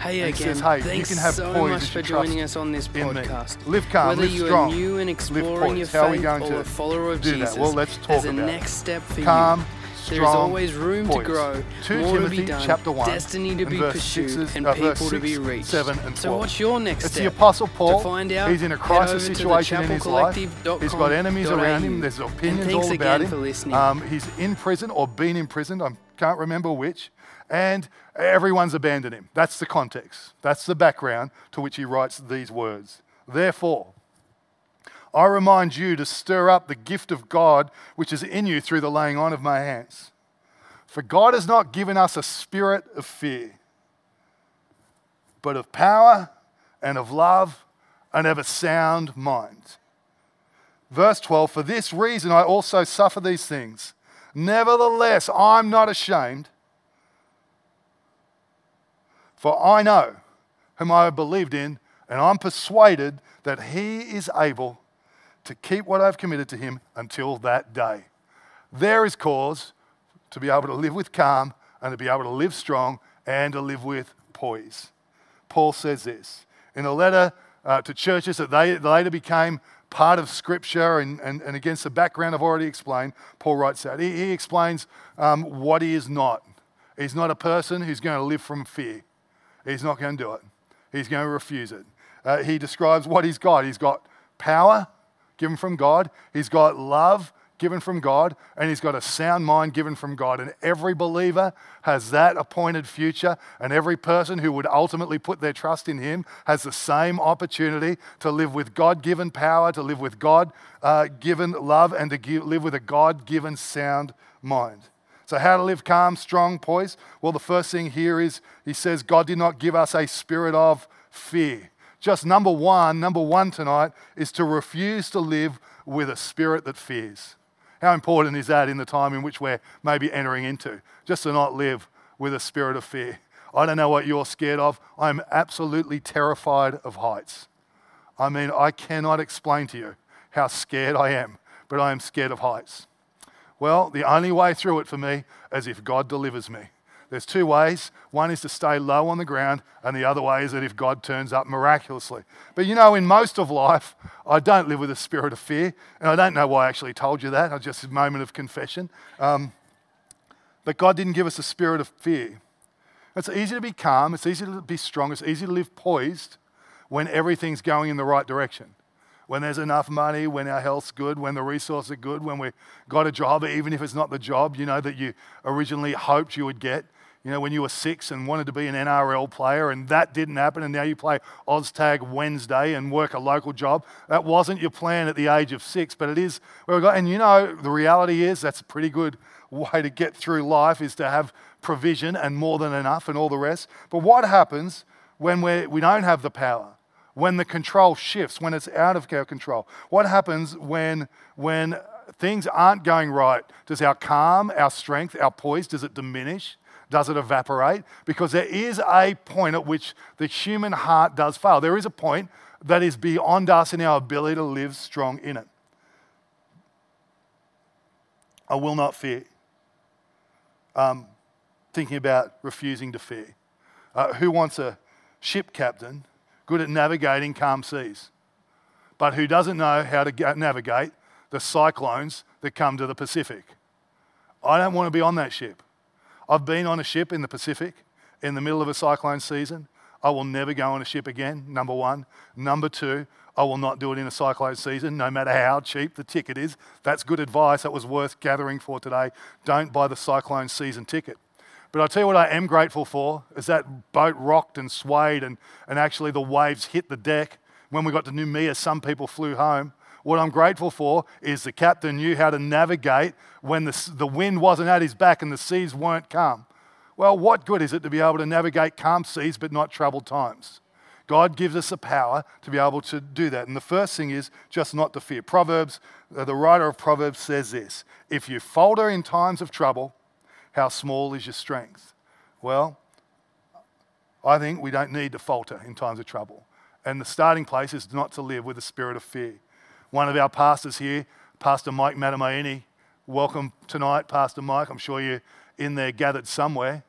Hey 0.00 0.20
And 0.20 0.34
again, 0.34 0.48
he 0.48 0.54
says, 0.54 0.60
hey, 0.60 0.76
you 0.78 0.82
thanks 0.82 1.08
can 1.08 1.18
have 1.18 1.34
so 1.34 1.52
poise 1.52 1.70
much 1.70 1.90
for 1.90 2.02
joining 2.02 2.40
us 2.40 2.56
on 2.56 2.72
this 2.72 2.88
podcast. 2.88 3.64
Live 3.66 3.88
calm, 3.90 4.08
Whether 4.08 4.22
live 4.22 4.32
you 4.32 4.46
strong, 4.46 4.72
are 4.72 4.74
new 4.74 4.98
and 4.98 5.10
exploring 5.10 5.76
your 5.76 5.86
poised. 5.86 5.92
How 5.92 6.06
are 6.06 6.10
we 6.10 6.16
faith 6.16 6.22
going 6.24 6.42
or 6.42 6.48
to 6.48 6.56
a 6.58 6.64
follower 6.64 7.12
of 7.12 7.20
do 7.20 7.30
that? 7.30 7.36
Jesus, 7.38 7.56
Well, 7.56 7.72
let's 7.72 7.96
talk 7.98 8.24
about 8.24 8.34
next 8.34 8.72
step 8.74 9.02
for 9.02 9.22
Calm, 9.22 9.60
you. 9.60 9.66
There 10.10 10.22
is 10.22 10.28
always 10.28 10.74
room 10.74 11.06
poised. 11.06 11.18
to 11.20 11.24
grow, 11.24 11.64
2 11.84 11.98
more 12.00 12.12
Timothy 12.14 12.36
to 12.36 12.42
be 12.42 12.46
done, 12.48 12.62
chapter 12.64 12.90
1 12.92 13.08
destiny 13.08 13.56
to 13.56 13.66
be 13.66 13.78
pursued, 13.78 14.30
sixes- 14.30 14.56
and 14.56 14.66
uh, 14.66 14.74
people 14.74 14.88
verse 14.88 15.10
to 15.10 15.20
be 15.20 15.38
reached. 15.38 15.66
seven, 15.66 15.98
and 16.00 16.16
so 16.16 16.36
what's 16.36 16.58
your 16.58 16.80
next 16.80 17.04
It's 17.04 17.14
step? 17.14 17.26
It's 17.26 17.32
the 17.32 17.36
Apostle 17.38 17.68
Paul. 17.68 17.98
To 17.98 18.04
find 18.04 18.32
out, 18.32 18.50
He's 18.50 18.62
in 18.62 18.72
a 18.72 18.76
crisis 18.76 19.14
over 19.14 19.20
to 19.22 19.28
the 19.28 19.34
situation 19.34 19.82
in 19.82 19.90
his 19.90 20.06
life. 20.06 20.34
He's 20.34 20.92
got 20.92 21.12
enemies 21.12 21.50
around 21.50 21.82
him. 21.82 22.00
There's 22.00 22.18
opinions 22.18 22.72
all 22.72 22.92
about 22.92 23.20
him. 23.20 23.72
Um, 23.72 24.02
he's 24.08 24.26
in 24.38 24.56
prison 24.56 24.90
or 24.90 25.06
been 25.06 25.36
imprisoned. 25.36 25.82
I 25.82 25.90
can't 26.16 26.38
remember 26.38 26.72
which. 26.72 27.10
And 27.50 27.88
everyone's 28.14 28.74
abandoned 28.74 29.14
him. 29.14 29.30
That's 29.34 29.58
the 29.58 29.66
context. 29.66 30.34
That's 30.42 30.66
the 30.66 30.74
background 30.74 31.30
to 31.52 31.60
which 31.60 31.76
he 31.76 31.84
writes 31.84 32.18
these 32.18 32.50
words. 32.50 33.00
Therefore, 33.26 33.94
I 35.14 35.24
remind 35.24 35.76
you 35.76 35.96
to 35.96 36.04
stir 36.04 36.50
up 36.50 36.68
the 36.68 36.74
gift 36.74 37.10
of 37.10 37.28
God 37.28 37.70
which 37.96 38.12
is 38.12 38.22
in 38.22 38.46
you 38.46 38.60
through 38.60 38.80
the 38.80 38.90
laying 38.90 39.16
on 39.16 39.32
of 39.32 39.42
my 39.42 39.60
hands. 39.60 40.10
For 40.86 41.02
God 41.02 41.34
has 41.34 41.46
not 41.46 41.72
given 41.72 41.96
us 41.96 42.16
a 42.16 42.22
spirit 42.22 42.84
of 42.96 43.04
fear, 43.04 43.58
but 45.42 45.56
of 45.56 45.72
power 45.72 46.30
and 46.82 46.96
of 46.96 47.10
love 47.10 47.64
and 48.12 48.26
of 48.26 48.38
a 48.38 48.44
sound 48.44 49.16
mind. 49.16 49.76
Verse 50.90 51.20
12 51.20 51.50
For 51.50 51.62
this 51.62 51.92
reason 51.92 52.32
I 52.32 52.42
also 52.42 52.84
suffer 52.84 53.20
these 53.20 53.46
things. 53.46 53.94
Nevertheless, 54.34 55.28
I'm 55.34 55.70
not 55.70 55.88
ashamed, 55.88 56.48
for 59.36 59.60
I 59.64 59.82
know 59.82 60.16
whom 60.76 60.92
I 60.92 61.04
have 61.04 61.16
believed 61.16 61.54
in, 61.54 61.78
and 62.08 62.20
I'm 62.20 62.38
persuaded 62.38 63.20
that 63.42 63.64
he 63.64 64.00
is 64.00 64.30
able 64.36 64.80
to 65.48 65.54
keep 65.54 65.86
what 65.86 66.02
I've 66.02 66.18
committed 66.18 66.46
to 66.50 66.56
him 66.56 66.80
until 66.94 67.38
that 67.38 67.72
day. 67.72 68.04
There 68.70 69.06
is 69.06 69.16
cause 69.16 69.72
to 70.30 70.38
be 70.38 70.50
able 70.50 70.68
to 70.68 70.74
live 70.74 70.94
with 70.94 71.10
calm 71.10 71.54
and 71.80 71.90
to 71.90 71.96
be 71.96 72.06
able 72.06 72.24
to 72.24 72.28
live 72.28 72.52
strong 72.52 73.00
and 73.26 73.54
to 73.54 73.60
live 73.62 73.82
with 73.82 74.12
poise. 74.34 74.92
Paul 75.48 75.72
says 75.72 76.04
this 76.04 76.44
in 76.74 76.84
a 76.84 76.92
letter 76.92 77.32
uh, 77.64 77.80
to 77.80 77.94
churches 77.94 78.36
that 78.36 78.50
they 78.50 78.78
later 78.78 79.10
became 79.10 79.60
part 79.88 80.18
of 80.18 80.28
Scripture, 80.28 80.98
and, 80.98 81.18
and, 81.20 81.40
and 81.40 81.56
against 81.56 81.82
the 81.82 81.90
background 81.90 82.34
I've 82.34 82.42
already 82.42 82.66
explained, 82.66 83.14
Paul 83.38 83.56
writes 83.56 83.84
that. 83.84 83.98
He, 83.98 84.14
he 84.14 84.32
explains 84.32 84.86
um, 85.16 85.44
what 85.60 85.80
he 85.80 85.94
is 85.94 86.10
not. 86.10 86.42
He's 86.98 87.14
not 87.14 87.30
a 87.30 87.34
person 87.34 87.80
who's 87.80 88.00
going 88.00 88.18
to 88.18 88.22
live 88.22 88.42
from 88.42 88.66
fear. 88.66 89.02
He's 89.64 89.82
not 89.82 89.98
going 89.98 90.18
to 90.18 90.24
do 90.24 90.32
it. 90.34 90.42
He's 90.92 91.08
going 91.08 91.24
to 91.24 91.28
refuse 91.28 91.72
it. 91.72 91.86
Uh, 92.22 92.42
he 92.42 92.58
describes 92.58 93.08
what 93.08 93.24
he's 93.24 93.38
got. 93.38 93.64
He's 93.64 93.78
got 93.78 94.04
power 94.36 94.88
given 95.38 95.56
from 95.56 95.76
God, 95.76 96.10
he's 96.32 96.48
got 96.48 96.76
love 96.76 97.32
given 97.58 97.80
from 97.80 98.00
God, 98.00 98.36
and 98.56 98.68
he's 98.68 98.80
got 98.80 98.94
a 98.94 99.00
sound 99.00 99.44
mind 99.44 99.74
given 99.74 99.94
from 99.94 100.16
God. 100.16 100.40
And 100.40 100.54
every 100.62 100.94
believer 100.94 101.52
has 101.82 102.10
that 102.12 102.36
appointed 102.36 102.86
future, 102.86 103.36
and 103.60 103.72
every 103.72 103.96
person 103.96 104.38
who 104.38 104.52
would 104.52 104.66
ultimately 104.66 105.18
put 105.18 105.40
their 105.40 105.52
trust 105.52 105.88
in 105.88 105.98
him 105.98 106.24
has 106.46 106.62
the 106.62 106.72
same 106.72 107.20
opportunity 107.20 108.00
to 108.20 108.30
live 108.30 108.54
with 108.54 108.74
God 108.74 109.02
given 109.02 109.30
power, 109.30 109.72
to 109.72 109.82
live 109.82 110.00
with 110.00 110.18
God 110.18 110.52
uh, 110.82 111.08
given 111.20 111.52
love, 111.52 111.92
and 111.92 112.10
to 112.10 112.18
give, 112.18 112.46
live 112.46 112.62
with 112.62 112.74
a 112.74 112.80
God 112.80 113.26
given 113.26 113.56
sound 113.56 114.14
mind. 114.40 114.82
So, 115.26 115.38
how 115.38 115.58
to 115.58 115.62
live 115.62 115.84
calm, 115.84 116.16
strong, 116.16 116.58
poised? 116.58 116.98
Well, 117.20 117.32
the 117.32 117.38
first 117.38 117.70
thing 117.70 117.90
here 117.90 118.18
is 118.18 118.40
he 118.64 118.72
says, 118.72 119.02
God 119.02 119.26
did 119.26 119.36
not 119.36 119.58
give 119.58 119.74
us 119.74 119.94
a 119.94 120.06
spirit 120.06 120.54
of 120.54 120.88
fear. 121.10 121.70
Just 122.00 122.24
number 122.24 122.50
one, 122.50 123.00
number 123.00 123.20
one 123.20 123.50
tonight 123.50 123.92
is 124.16 124.30
to 124.32 124.44
refuse 124.44 125.10
to 125.10 125.20
live 125.20 125.58
with 125.84 126.08
a 126.08 126.16
spirit 126.16 126.64
that 126.64 126.76
fears. 126.76 127.36
How 127.80 127.92
important 127.92 128.36
is 128.36 128.46
that 128.48 128.68
in 128.68 128.76
the 128.76 128.84
time 128.84 129.14
in 129.14 129.22
which 129.22 129.40
we're 129.40 129.60
maybe 129.82 130.12
entering 130.12 130.44
into? 130.44 130.82
Just 131.04 131.24
to 131.24 131.32
not 131.32 131.54
live 131.54 131.88
with 132.18 132.34
a 132.34 132.40
spirit 132.40 132.76
of 132.76 132.84
fear. 132.84 133.20
I 133.54 133.66
don't 133.66 133.76
know 133.76 133.88
what 133.88 134.06
you're 134.06 134.26
scared 134.26 134.60
of. 134.60 134.80
I'm 134.98 135.20
absolutely 135.30 136.00
terrified 136.00 136.74
of 136.84 136.96
heights. 136.96 137.48
I 138.18 138.28
mean, 138.28 138.50
I 138.50 138.70
cannot 138.70 139.20
explain 139.20 139.66
to 139.68 139.78
you 139.78 139.96
how 140.30 140.48
scared 140.48 140.96
I 140.96 141.10
am, 141.10 141.38
but 141.68 141.80
I 141.80 141.92
am 141.92 142.00
scared 142.00 142.32
of 142.32 142.40
heights. 142.40 142.86
Well, 143.60 143.90
the 143.90 144.04
only 144.04 144.32
way 144.32 144.54
through 144.54 144.80
it 144.80 144.86
for 144.86 144.98
me 144.98 145.24
is 145.52 145.66
if 145.66 145.82
God 145.82 146.08
delivers 146.08 146.50
me. 146.50 146.70
There's 147.10 147.24
two 147.24 147.46
ways. 147.46 147.90
One 148.10 148.30
is 148.30 148.40
to 148.42 148.48
stay 148.48 148.78
low 148.78 149.08
on 149.08 149.18
the 149.18 149.24
ground, 149.24 149.62
and 149.82 149.96
the 149.96 150.04
other 150.04 150.20
way 150.20 150.44
is 150.44 150.52
that 150.52 150.62
if 150.62 150.76
God 150.76 151.02
turns 151.02 151.32
up 151.32 151.46
miraculously. 151.46 152.22
But 152.54 152.66
you 152.66 152.74
know, 152.74 152.94
in 152.94 153.06
most 153.06 153.38
of 153.38 153.50
life, 153.50 153.96
I 154.26 154.40
don't 154.40 154.68
live 154.68 154.78
with 154.78 154.90
a 154.90 154.96
spirit 154.96 155.32
of 155.32 155.38
fear, 155.38 155.74
and 156.00 156.08
I 156.08 156.16
don't 156.16 156.34
know 156.34 156.46
why 156.46 156.66
I 156.66 156.68
actually 156.68 156.92
told 156.92 157.22
you 157.22 157.30
that. 157.30 157.52
I 157.52 157.58
just 157.58 157.84
a 157.84 157.88
moment 157.88 158.22
of 158.22 158.32
confession. 158.32 158.90
Um, 159.18 159.52
but 160.64 160.76
God 160.76 160.96
didn't 160.96 161.14
give 161.14 161.26
us 161.26 161.38
a 161.38 161.42
spirit 161.42 161.80
of 161.80 161.88
fear. 161.88 162.42
It's 163.16 163.28
easy 163.28 163.54
to 163.54 163.60
be 163.60 163.72
calm, 163.72 164.12
it's 164.12 164.26
easy 164.26 164.44
to 164.44 164.60
be 164.60 164.76
strong, 164.76 165.10
it's 165.10 165.22
easy 165.22 165.46
to 165.46 165.52
live 165.52 165.74
poised 165.74 166.36
when 166.88 167.08
everything's 167.08 167.62
going 167.62 167.90
in 167.90 167.96
the 167.96 168.04
right 168.04 168.26
direction. 168.26 168.74
When 169.26 169.42
there's 169.42 169.58
enough 169.58 169.90
money, 169.90 170.26
when 170.26 170.46
our 170.48 170.60
health's 170.60 170.90
good, 170.90 171.18
when 171.18 171.34
the 171.34 171.42
resources 171.42 171.90
are 171.90 171.96
good, 171.96 172.22
when 172.22 172.38
we've 172.38 172.54
got 172.88 173.06
a 173.06 173.12
job, 173.12 173.44
even 173.44 173.72
if 173.72 173.82
it's 173.82 173.94
not 173.94 174.10
the 174.10 174.18
job, 174.18 174.56
you 174.56 174.64
know, 174.66 174.80
that 174.80 174.96
you 174.96 175.14
originally 175.44 175.92
hoped 175.92 176.36
you 176.36 176.46
would 176.46 176.60
get. 176.60 176.86
You 177.24 177.32
know, 177.32 177.40
when 177.40 177.52
you 177.52 177.62
were 177.62 177.68
six 177.68 178.10
and 178.10 178.26
wanted 178.26 178.46
to 178.46 178.52
be 178.52 178.68
an 178.68 178.74
NRL 178.74 179.28
player 179.30 179.70
and 179.70 179.88
that 179.88 180.14
didn't 180.14 180.36
happen, 180.36 180.62
and 180.62 180.72
now 180.72 180.82
you 180.82 180.94
play 180.94 181.18
OzTag 181.48 182.08
Wednesday 182.08 182.74
and 182.74 182.92
work 182.92 183.12
a 183.12 183.18
local 183.18 183.52
job. 183.52 183.84
That 184.08 184.24
wasn't 184.24 184.60
your 184.60 184.70
plan 184.70 185.08
at 185.08 185.16
the 185.16 185.26
age 185.26 185.52
of 185.52 185.62
six, 185.62 185.94
but 185.94 186.08
it 186.08 186.16
is 186.16 186.40
where 186.66 186.76
we 186.76 186.82
got. 186.82 186.96
And 186.96 187.08
you 187.08 187.18
know, 187.18 187.54
the 187.54 187.70
reality 187.70 188.22
is 188.22 188.40
that's 188.40 188.60
a 188.60 188.64
pretty 188.64 188.88
good 188.88 189.18
way 189.50 189.82
to 189.82 189.90
get 189.90 190.16
through 190.16 190.42
life 190.46 190.80
is 190.80 190.94
to 190.96 191.10
have 191.10 191.32
provision 191.60 192.14
and 192.14 192.36
more 192.36 192.58
than 192.58 192.72
enough 192.72 193.08
and 193.08 193.18
all 193.18 193.28
the 193.28 193.38
rest. 193.38 193.68
But 193.90 193.98
what 193.98 194.24
happens 194.24 194.84
when 195.18 195.40
we 195.40 195.66
we 195.66 195.80
don't 195.80 196.04
have 196.04 196.22
the 196.22 196.30
power? 196.30 196.74
When 197.14 197.36
the 197.36 197.44
control 197.44 197.96
shifts, 197.96 198.40
when 198.40 198.54
it's 198.54 198.68
out 198.68 198.94
of 198.94 199.12
our 199.12 199.24
control? 199.24 199.66
What 199.90 200.06
happens 200.06 200.56
when, 200.56 201.08
when 201.34 201.76
things 202.16 202.46
aren't 202.46 202.84
going 202.84 203.10
right? 203.10 203.42
Does 203.66 203.82
our 203.82 203.96
calm, 203.96 204.52
our 204.56 204.70
strength, 204.70 205.16
our 205.20 205.32
poise, 205.32 205.66
does 205.66 205.82
it 205.82 205.94
diminish? 205.94 206.56
Does 206.90 207.08
it 207.08 207.16
evaporate? 207.16 207.82
Because 208.04 208.32
there 208.32 208.46
is 208.46 208.80
a 208.86 209.14
point 209.24 209.54
at 209.54 209.66
which 209.66 209.94
the 210.16 210.26
human 210.26 210.72
heart 210.72 211.14
does 211.14 211.36
fail. 211.36 211.60
There 211.60 211.76
is 211.76 211.84
a 211.84 211.90
point 211.90 212.30
that 212.64 212.82
is 212.82 212.96
beyond 212.96 213.50
us 213.50 213.74
in 213.74 213.80
our 213.80 213.98
ability 213.98 214.36
to 214.36 214.42
live 214.42 214.74
strong 214.74 215.18
in 215.20 215.36
it. 215.36 215.46
I 218.48 218.56
will 218.56 218.74
not 218.74 218.94
fear. 218.94 219.24
Um, 220.74 221.06
thinking 221.72 221.96
about 221.96 222.34
refusing 222.42 222.92
to 222.92 222.98
fear. 222.98 223.34
Uh, 223.94 224.14
who 224.14 224.30
wants 224.30 224.58
a 224.58 224.78
ship 225.20 225.52
captain 225.52 226.04
good 226.46 226.60
at 226.60 226.70
navigating 226.70 227.34
calm 227.34 227.62
seas, 227.62 228.10
but 228.96 229.14
who 229.14 229.26
doesn't 229.26 229.58
know 229.58 229.84
how 229.84 230.02
to 230.02 230.34
navigate 230.34 230.92
the 231.30 231.38
cyclones 231.38 232.24
that 232.40 232.52
come 232.52 232.78
to 232.78 232.86
the 232.86 232.94
Pacific. 232.94 233.44
I 234.42 234.56
don't 234.56 234.72
want 234.72 234.86
to 234.86 234.90
be 234.90 235.02
on 235.02 235.14
that 235.16 235.32
ship. 235.32 235.62
I've 236.28 236.44
been 236.44 236.66
on 236.66 236.78
a 236.78 236.84
ship 236.84 237.12
in 237.12 237.22
the 237.22 237.28
Pacific 237.28 237.74
in 238.22 238.34
the 238.34 238.40
middle 238.40 238.60
of 238.60 238.68
a 238.68 238.74
cyclone 238.74 239.20
season. 239.20 239.68
I 240.02 240.10
will 240.10 240.24
never 240.24 240.54
go 240.54 240.72
on 240.72 240.82
a 240.82 240.84
ship 240.84 241.06
again, 241.06 241.44
number 241.48 241.74
one. 241.74 242.06
Number 242.36 242.68
two, 242.68 243.06
I 243.36 243.44
will 243.44 243.58
not 243.58 243.78
do 243.78 243.92
it 243.92 243.98
in 243.98 244.06
a 244.06 244.10
cyclone 244.10 244.56
season, 244.56 244.96
no 244.96 245.10
matter 245.10 245.32
how 245.32 245.60
cheap 245.60 245.94
the 245.94 246.04
ticket 246.04 246.36
is. 246.36 246.56
That's 246.82 247.02
good 247.02 247.18
advice. 247.18 247.62
That 247.62 247.72
was 247.72 247.86
worth 247.86 248.20
gathering 248.20 248.58
for 248.58 248.78
today. 248.78 249.10
Don't 249.44 249.72
buy 249.72 249.88
the 249.88 249.96
cyclone 249.96 250.48
season 250.48 250.84
ticket. 250.84 251.18
But 251.72 251.82
I'll 251.82 251.88
tell 251.88 252.02
you 252.02 252.06
what 252.06 252.16
I 252.16 252.28
am 252.28 252.46
grateful 252.46 252.84
for 252.84 253.24
is 253.36 253.46
that 253.46 253.92
boat 253.92 254.16
rocked 254.18 254.58
and 254.58 254.70
swayed 254.70 255.22
and, 255.22 255.36
and 255.66 255.78
actually 255.78 256.10
the 256.10 256.20
waves 256.20 256.66
hit 256.66 256.88
the 256.88 256.96
deck. 256.96 257.38
When 257.70 257.84
we 257.84 257.92
got 257.92 258.04
to 258.06 258.10
Noumea, 258.10 258.56
some 258.56 258.80
people 258.80 259.06
flew 259.06 259.34
home. 259.34 259.72
What 260.08 260.18
I'm 260.18 260.30
grateful 260.30 260.70
for 260.70 261.04
is 261.20 261.42
the 261.42 261.52
captain 261.52 261.98
knew 261.98 262.16
how 262.16 262.30
to 262.30 262.38
navigate 262.38 263.12
when 263.42 263.66
the, 263.66 263.90
the 263.94 264.06
wind 264.06 264.40
wasn't 264.40 264.70
at 264.70 264.80
his 264.80 264.94
back 264.94 265.20
and 265.20 265.30
the 265.30 265.36
seas 265.36 265.74
weren't 265.74 266.08
calm. 266.08 266.46
Well, 266.96 267.18
what 267.18 267.44
good 267.44 267.60
is 267.60 267.74
it 267.74 267.82
to 267.82 267.90
be 267.90 268.00
able 268.00 268.16
to 268.16 268.24
navigate 268.24 268.78
calm 268.78 269.04
seas 269.04 269.36
but 269.36 269.52
not 269.52 269.70
troubled 269.70 270.06
times? 270.06 270.62
God 271.08 271.36
gives 271.36 271.54
us 271.54 271.68
the 271.68 271.76
power 271.76 272.24
to 272.40 272.50
be 272.50 272.56
able 272.56 272.80
to 272.80 273.02
do 273.02 273.28
that. 273.28 273.48
And 273.48 273.54
the 273.54 273.60
first 273.60 273.98
thing 273.98 274.08
is 274.08 274.30
just 274.48 274.74
not 274.74 274.94
to 274.94 275.00
fear. 275.00 275.20
Proverbs, 275.20 275.78
uh, 276.16 276.24
the 276.24 276.34
writer 276.34 276.66
of 276.66 276.78
Proverbs 276.78 277.18
says 277.18 277.50
this 277.50 277.84
If 278.08 278.30
you 278.30 278.40
falter 278.40 278.88
in 278.88 279.02
times 279.02 279.42
of 279.42 279.50
trouble, 279.50 279.94
how 280.52 280.70
small 280.70 281.12
is 281.12 281.26
your 281.26 281.34
strength? 281.34 281.92
Well, 282.40 282.78
I 284.24 284.38
think 284.38 284.62
we 284.62 284.70
don't 284.70 284.90
need 284.90 285.12
to 285.12 285.18
falter 285.18 285.60
in 285.66 285.74
times 285.74 285.98
of 285.98 286.06
trouble. 286.06 286.46
And 286.82 286.98
the 286.98 287.04
starting 287.04 287.44
place 287.44 287.74
is 287.74 287.92
not 287.92 288.10
to 288.12 288.22
live 288.22 288.46
with 288.46 288.56
a 288.56 288.62
spirit 288.62 288.96
of 288.96 289.02
fear. 289.02 289.34
One 289.90 290.06
of 290.06 290.16
our 290.16 290.28
pastors 290.28 290.76
here, 290.76 291.06
Pastor 291.38 291.72
Mike 291.72 291.96
Matamaini, 291.96 292.64
welcome 293.06 293.54
tonight, 293.66 294.06
Pastor 294.06 294.42
Mike. 294.42 294.68
I'm 294.68 294.76
sure 294.76 295.00
you're 295.00 295.22
in 295.56 295.76
there 295.76 295.92
gathered 295.92 296.26
somewhere. 296.26 296.84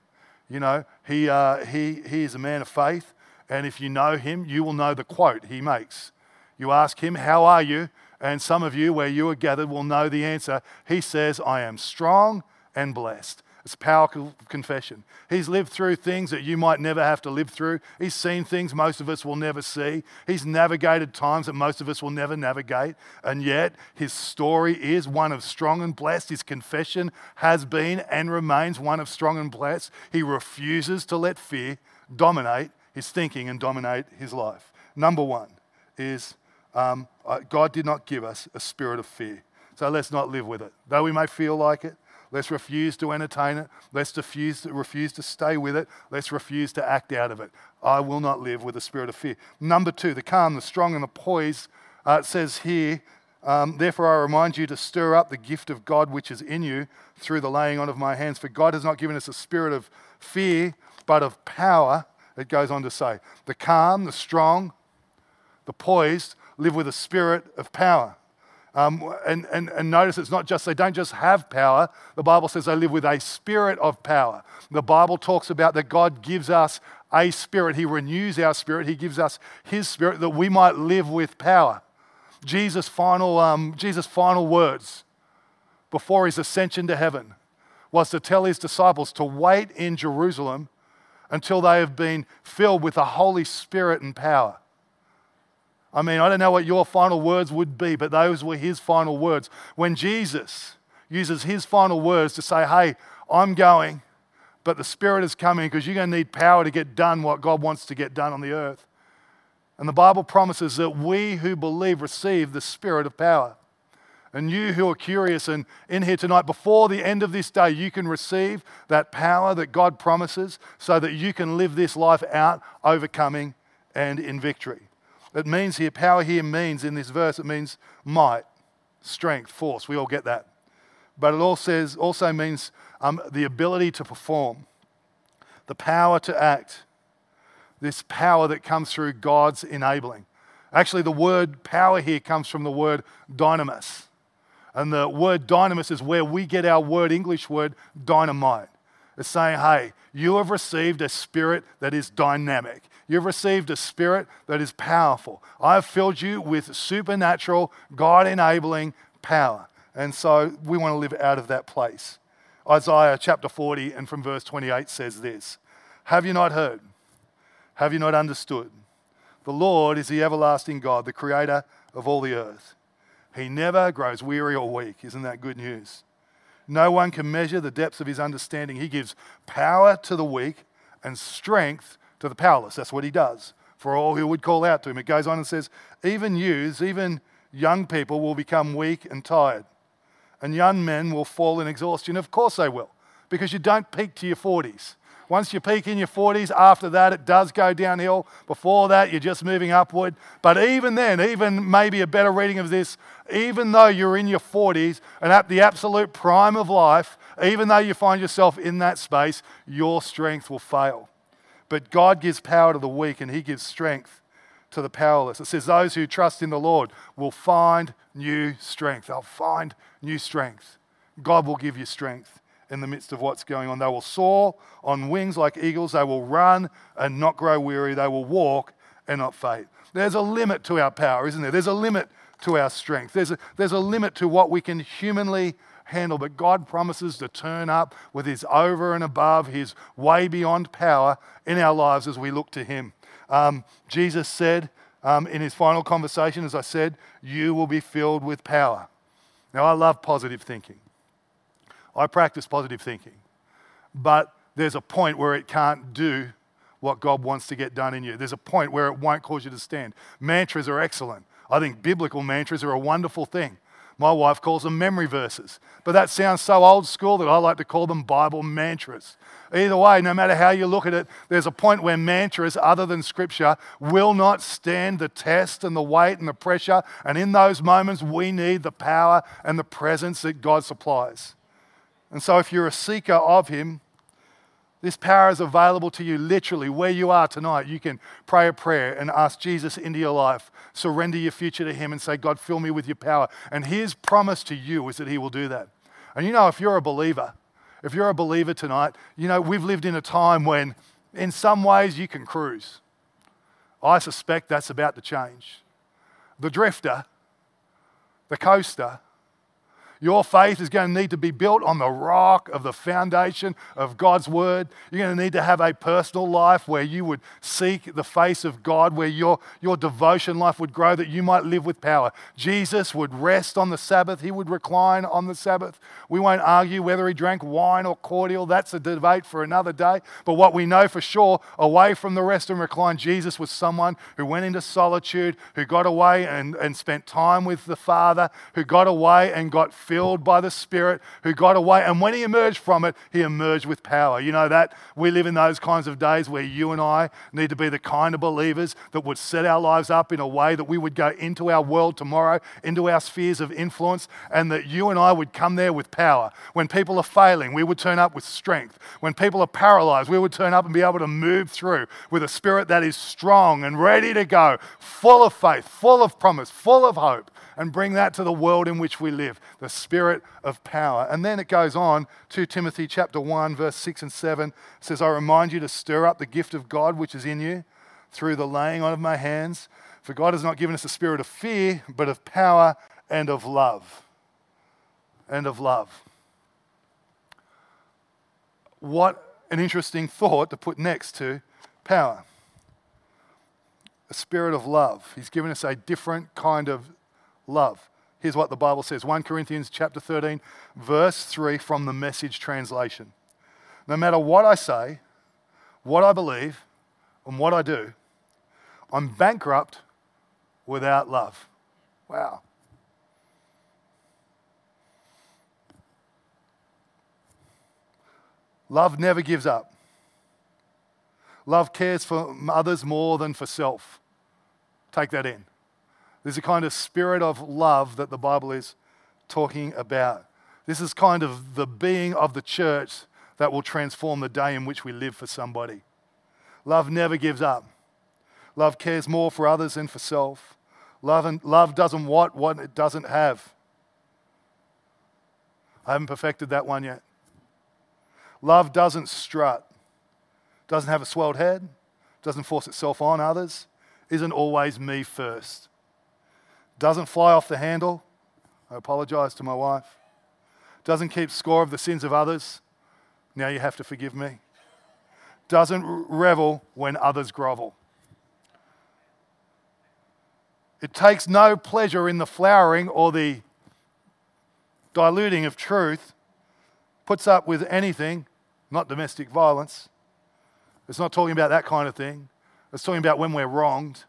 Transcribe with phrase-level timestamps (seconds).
[0.50, 3.14] You know, he, uh, he, he is a man of faith.
[3.48, 6.12] And if you know him, you will know the quote he makes.
[6.58, 7.88] You ask him, How are you?
[8.20, 10.62] And some of you, where you are gathered, will know the answer.
[10.86, 12.44] He says, I am strong
[12.76, 13.42] and blessed.
[13.66, 15.04] It's powerful confession.
[15.30, 17.82] He's lived through things that you might never have to live through.
[18.00, 20.04] He's seen things most of us will never see.
[20.26, 22.96] He's navigated times that most of us will never navigate.
[23.24, 26.30] And yet, his story is one of strong and blessed.
[26.30, 29.92] His confession has been and remains one of strong and blessed.
[30.12, 31.78] He refuses to let fear
[32.16, 34.72] dominate his thinking and dominate his life.
[34.96, 35.50] Number one
[35.98, 36.36] is
[36.74, 37.08] um,
[37.50, 39.44] God did not give us a spirit of fear.
[39.76, 40.74] So let's not live with it.
[40.88, 41.96] Though we may feel like it,
[42.32, 43.68] Let's refuse to entertain it.
[43.92, 45.88] Let's refuse to, refuse to stay with it.
[46.12, 47.52] Let's refuse to act out of it.
[47.82, 49.36] I will not live with a spirit of fear.
[49.60, 51.68] Number two, the calm, the strong, and the poise.
[52.06, 53.02] Uh, it says here,
[53.44, 56.62] um, therefore I remind you to stir up the gift of God which is in
[56.62, 58.38] you through the laying on of my hands.
[58.38, 59.90] For God has not given us a spirit of
[60.20, 62.06] fear, but of power.
[62.38, 64.74] It goes on to say, the calm, the strong,
[65.66, 68.18] the poised live with a spirit of power.
[68.80, 71.90] Um, and, and, and notice it's not just, they don't just have power.
[72.16, 74.42] The Bible says they live with a spirit of power.
[74.72, 76.80] The Bible talks about that God gives us
[77.12, 77.76] a spirit.
[77.76, 78.88] He renews our spirit.
[78.88, 81.82] He gives us His spirit that we might live with power.
[82.46, 85.04] Jesus' final, um, Jesus' final words
[85.92, 87.36] before his ascension to heaven
[87.92, 90.70] was to tell his disciples to wait in Jerusalem
[91.30, 94.60] until they have been filled with the Holy Spirit and power.
[95.94, 98.80] I mean, I don't know what your final words would be, but those were his
[98.80, 99.50] final words.
[99.76, 100.76] When Jesus
[101.10, 102.96] uses his final words to say, Hey,
[103.30, 104.02] I'm going,
[104.64, 107.42] but the Spirit is coming because you're going to need power to get done what
[107.42, 108.86] God wants to get done on the earth.
[109.78, 113.56] And the Bible promises that we who believe receive the Spirit of power.
[114.32, 117.72] And you who are curious and in here tonight, before the end of this day,
[117.72, 122.24] you can receive that power that God promises so that you can live this life
[122.32, 123.56] out overcoming
[123.96, 124.89] and in victory.
[125.34, 128.44] It means here, power here means in this verse, it means might,
[129.02, 129.88] strength, force.
[129.88, 130.48] We all get that.
[131.18, 134.66] But it also, says, also means um, the ability to perform,
[135.68, 136.84] the power to act,
[137.82, 140.26] this power that comes through God's enabling.
[140.72, 144.04] Actually, the word power here comes from the word dynamis.
[144.74, 148.70] And the word dynamis is where we get our word, English word, dynamite.
[149.20, 152.84] It's saying, hey, you have received a spirit that is dynamic.
[153.06, 155.44] You've received a spirit that is powerful.
[155.60, 159.68] I have filled you with supernatural, God enabling power.
[159.94, 162.18] And so we want to live out of that place.
[162.68, 165.58] Isaiah chapter 40 and from verse 28 says this
[166.06, 166.80] Have you not heard?
[167.76, 168.72] Have you not understood?
[169.44, 172.76] The Lord is the everlasting God, the creator of all the earth.
[173.36, 174.98] He never grows weary or weak.
[175.04, 176.04] Isn't that good news?
[176.70, 178.78] No one can measure the depths of his understanding.
[178.78, 179.16] He gives
[179.48, 180.66] power to the weak
[181.04, 182.76] and strength to the powerless.
[182.76, 184.98] That's what he does for all who would call out to him.
[184.98, 185.70] It goes on and says,
[186.04, 189.66] Even youths, even young people will become weak and tired,
[190.42, 192.18] and young men will fall in exhaustion.
[192.18, 192.92] Of course they will,
[193.30, 194.96] because you don't peak to your 40s.
[195.30, 198.26] Once you peak in your 40s, after that, it does go downhill.
[198.48, 200.16] Before that, you're just moving upward.
[200.42, 202.98] But even then, even maybe a better reading of this,
[203.32, 207.78] even though you're in your 40s and at the absolute prime of life, even though
[207.78, 211.10] you find yourself in that space, your strength will fail.
[211.70, 214.22] But God gives power to the weak and he gives strength
[214.72, 215.40] to the powerless.
[215.40, 219.08] It says, Those who trust in the Lord will find new strength.
[219.08, 220.80] They'll find new strength.
[221.22, 222.39] God will give you strength
[222.70, 223.80] in the midst of what's going on.
[223.80, 225.94] They will soar on wings like eagles.
[225.94, 227.94] They will run and not grow weary.
[227.94, 228.74] They will walk
[229.08, 229.68] and not faint.
[229.94, 231.52] There's a limit to our power, isn't there?
[231.52, 232.10] There's a limit
[232.42, 233.14] to our strength.
[233.14, 235.56] There's a, there's a limit to what we can humanly
[235.86, 240.72] handle, but God promises to turn up with His over and above, His way beyond
[240.72, 242.94] power in our lives as we look to Him.
[243.30, 244.70] Um, Jesus said
[245.04, 248.88] um, in His final conversation, as I said, you will be filled with power.
[249.54, 250.80] Now, I love positive thinking.
[252.00, 253.14] I practice positive thinking,
[253.94, 256.30] but there's a point where it can't do
[256.80, 258.16] what God wants to get done in you.
[258.16, 259.94] There's a point where it won't cause you to stand.
[260.20, 261.26] Mantras are excellent.
[261.50, 263.58] I think biblical mantras are a wonderful thing.
[263.98, 267.58] My wife calls them memory verses, but that sounds so old school that I like
[267.58, 269.18] to call them Bible mantras.
[269.54, 272.86] Either way, no matter how you look at it, there's a point where mantras, other
[272.86, 276.82] than scripture, will not stand the test and the weight and the pressure.
[277.04, 281.36] And in those moments, we need the power and the presence that God supplies.
[282.12, 283.82] And so, if you're a seeker of Him,
[284.82, 287.68] this power is available to you literally where you are tonight.
[287.68, 291.74] You can pray a prayer and ask Jesus into your life, surrender your future to
[291.74, 293.28] Him, and say, God, fill me with your power.
[293.52, 295.68] And His promise to you is that He will do that.
[296.16, 297.34] And you know, if you're a believer,
[297.84, 300.76] if you're a believer tonight, you know, we've lived in a time when,
[301.14, 302.80] in some ways, you can cruise.
[303.84, 305.62] I suspect that's about to change.
[306.40, 307.06] The drifter,
[308.30, 309.00] the coaster,
[310.02, 313.56] your faith is going to need to be built on the rock of the foundation
[313.76, 314.70] of God's word.
[314.92, 318.46] You're going to need to have a personal life where you would seek the face
[318.46, 322.14] of God, where your, your devotion life would grow, that you might live with power.
[322.38, 325.80] Jesus would rest on the Sabbath, he would recline on the Sabbath.
[326.08, 328.46] We won't argue whether he drank wine or cordial.
[328.46, 330.00] That's a debate for another day.
[330.24, 333.98] But what we know for sure, away from the rest and recline, Jesus was someone
[334.16, 338.64] who went into solitude, who got away and, and spent time with the Father, who
[338.64, 341.84] got away and got filled by the Spirit, who got away.
[341.84, 344.22] And when he emerged from it, he emerged with power.
[344.22, 344.76] You know that?
[344.96, 347.80] We live in those kinds of days where you and I need to be the
[347.80, 350.94] kind of believers that would set our lives up in a way that we would
[350.94, 355.12] go into our world tomorrow, into our spheres of influence, and that you and I
[355.12, 356.30] would come there with power.
[356.54, 358.78] When people are failing, we would turn up with strength.
[359.00, 362.22] When people are paralyzed, we would turn up and be able to move through with
[362.22, 366.52] a spirit that is strong and ready to go, full of faith, full of promise,
[366.52, 370.24] full of hope and bring that to the world in which we live the spirit
[370.46, 371.06] of power.
[371.12, 375.10] And then it goes on, 2 Timothy chapter 1, verse 6 and 7 says, I
[375.10, 377.66] remind you to stir up the gift of God which is in you
[378.14, 379.68] through the laying on of my hands.
[380.02, 382.78] For God has not given us a spirit of fear, but of power
[383.10, 384.04] and of love.
[385.28, 386.04] And of love.
[388.80, 391.42] What an interesting thought to put next to
[391.84, 392.24] power.
[394.10, 395.12] A spirit of love.
[395.16, 396.90] He's given us a different kind of
[397.50, 397.90] love.
[398.20, 400.42] Here's what the Bible says 1 Corinthians chapter 13,
[400.76, 403.14] verse 3 from the message translation.
[403.88, 405.00] No matter what I say,
[405.84, 406.66] what I believe,
[407.26, 407.94] and what I do,
[408.92, 409.80] I'm bankrupt
[410.66, 411.48] without love.
[412.08, 412.42] Wow.
[418.70, 419.74] Love never gives up.
[421.46, 424.00] Love cares for others more than for self.
[424.92, 425.46] Take that in.
[426.30, 428.76] There's a kind of spirit of love that the Bible is
[429.28, 430.28] talking about.
[430.68, 433.06] This is kind of the being of the church
[433.38, 435.82] that will transform the day in which we live for somebody.
[436.66, 437.68] Love never gives up.
[438.56, 440.56] Love cares more for others than for self.
[441.02, 443.52] Love, and, love doesn't want what it doesn't have.
[445.84, 447.02] I haven't perfected that one yet.
[448.44, 449.68] Love doesn't strut,
[450.68, 451.68] doesn't have a swelled head,
[452.22, 453.66] doesn't force itself on others,
[454.12, 455.69] isn't always me first
[456.80, 458.04] doesn't fly off the handle.
[458.72, 459.98] I apologize to my wife.
[460.84, 462.62] Doesn't keep score of the sins of others.
[463.36, 464.40] Now you have to forgive me.
[465.48, 467.76] Doesn't revel when others grovel.
[470.82, 473.42] It takes no pleasure in the flowering or the
[474.94, 476.14] diluting of truth,
[477.06, 478.26] puts up with anything,
[478.72, 479.90] not domestic violence.
[480.88, 482.30] It's not talking about that kind of thing.
[482.72, 484.06] It's talking about when we're wronged.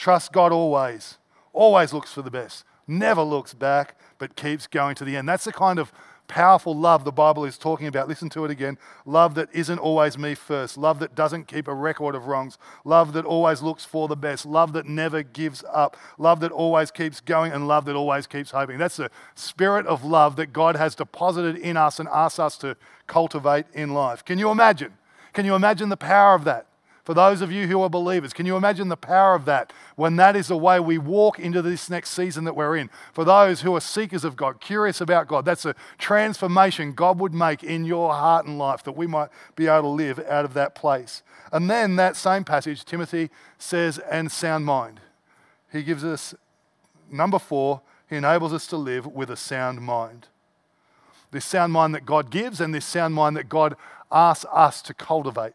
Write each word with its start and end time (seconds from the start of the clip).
Trust 0.00 0.32
God 0.32 0.50
always. 0.50 1.18
Always 1.52 1.92
looks 1.92 2.10
for 2.10 2.22
the 2.22 2.30
best. 2.30 2.64
Never 2.86 3.20
looks 3.20 3.52
back, 3.52 3.96
but 4.16 4.34
keeps 4.34 4.66
going 4.66 4.94
to 4.94 5.04
the 5.04 5.14
end. 5.14 5.28
That's 5.28 5.44
the 5.44 5.52
kind 5.52 5.78
of 5.78 5.92
powerful 6.26 6.74
love 6.74 7.04
the 7.04 7.12
Bible 7.12 7.44
is 7.44 7.58
talking 7.58 7.86
about. 7.86 8.08
Listen 8.08 8.30
to 8.30 8.46
it 8.46 8.50
again. 8.50 8.78
Love 9.04 9.34
that 9.34 9.50
isn't 9.52 9.78
always 9.78 10.16
me 10.16 10.34
first. 10.34 10.78
Love 10.78 11.00
that 11.00 11.14
doesn't 11.14 11.48
keep 11.48 11.68
a 11.68 11.74
record 11.74 12.14
of 12.14 12.28
wrongs. 12.28 12.56
Love 12.82 13.12
that 13.12 13.26
always 13.26 13.60
looks 13.60 13.84
for 13.84 14.08
the 14.08 14.16
best. 14.16 14.46
Love 14.46 14.72
that 14.72 14.86
never 14.86 15.22
gives 15.22 15.62
up. 15.70 15.98
Love 16.16 16.40
that 16.40 16.50
always 16.50 16.90
keeps 16.90 17.20
going 17.20 17.52
and 17.52 17.68
love 17.68 17.84
that 17.84 17.94
always 17.94 18.26
keeps 18.26 18.52
hoping. 18.52 18.78
That's 18.78 18.96
the 18.96 19.10
spirit 19.34 19.84
of 19.86 20.02
love 20.02 20.36
that 20.36 20.54
God 20.54 20.76
has 20.76 20.94
deposited 20.94 21.58
in 21.58 21.76
us 21.76 22.00
and 22.00 22.08
asks 22.08 22.38
us 22.38 22.56
to 22.58 22.74
cultivate 23.06 23.66
in 23.74 23.92
life. 23.92 24.24
Can 24.24 24.38
you 24.38 24.48
imagine? 24.48 24.94
Can 25.34 25.44
you 25.44 25.54
imagine 25.54 25.90
the 25.90 25.98
power 25.98 26.34
of 26.34 26.44
that? 26.44 26.68
For 27.04 27.14
those 27.14 27.40
of 27.40 27.50
you 27.50 27.66
who 27.66 27.80
are 27.82 27.88
believers, 27.88 28.32
can 28.32 28.46
you 28.46 28.56
imagine 28.56 28.88
the 28.88 28.96
power 28.96 29.34
of 29.34 29.46
that 29.46 29.72
when 29.96 30.16
that 30.16 30.36
is 30.36 30.48
the 30.48 30.56
way 30.56 30.78
we 30.78 30.98
walk 30.98 31.38
into 31.38 31.62
this 31.62 31.88
next 31.88 32.10
season 32.10 32.44
that 32.44 32.54
we're 32.54 32.76
in? 32.76 32.90
For 33.12 33.24
those 33.24 33.62
who 33.62 33.74
are 33.74 33.80
seekers 33.80 34.22
of 34.22 34.36
God, 34.36 34.60
curious 34.60 35.00
about 35.00 35.26
God, 35.26 35.44
that's 35.44 35.64
a 35.64 35.74
transformation 35.98 36.92
God 36.92 37.18
would 37.18 37.32
make 37.32 37.64
in 37.64 37.84
your 37.84 38.12
heart 38.12 38.46
and 38.46 38.58
life 38.58 38.84
that 38.84 38.92
we 38.92 39.06
might 39.06 39.30
be 39.56 39.66
able 39.66 39.82
to 39.82 39.88
live 39.88 40.18
out 40.20 40.44
of 40.44 40.54
that 40.54 40.74
place. 40.74 41.22
And 41.52 41.70
then 41.70 41.96
that 41.96 42.16
same 42.16 42.44
passage, 42.44 42.84
Timothy 42.84 43.30
says, 43.58 43.98
and 44.10 44.30
sound 44.30 44.66
mind. 44.66 45.00
He 45.72 45.82
gives 45.82 46.04
us, 46.04 46.34
number 47.10 47.38
four, 47.38 47.80
he 48.08 48.16
enables 48.16 48.52
us 48.52 48.66
to 48.66 48.76
live 48.76 49.06
with 49.06 49.30
a 49.30 49.36
sound 49.36 49.80
mind. 49.80 50.26
This 51.30 51.44
sound 51.44 51.72
mind 51.72 51.94
that 51.94 52.04
God 52.04 52.30
gives 52.30 52.60
and 52.60 52.74
this 52.74 52.84
sound 52.84 53.14
mind 53.14 53.36
that 53.36 53.48
God 53.48 53.76
asks 54.10 54.44
us 54.52 54.82
to 54.82 54.92
cultivate. 54.92 55.52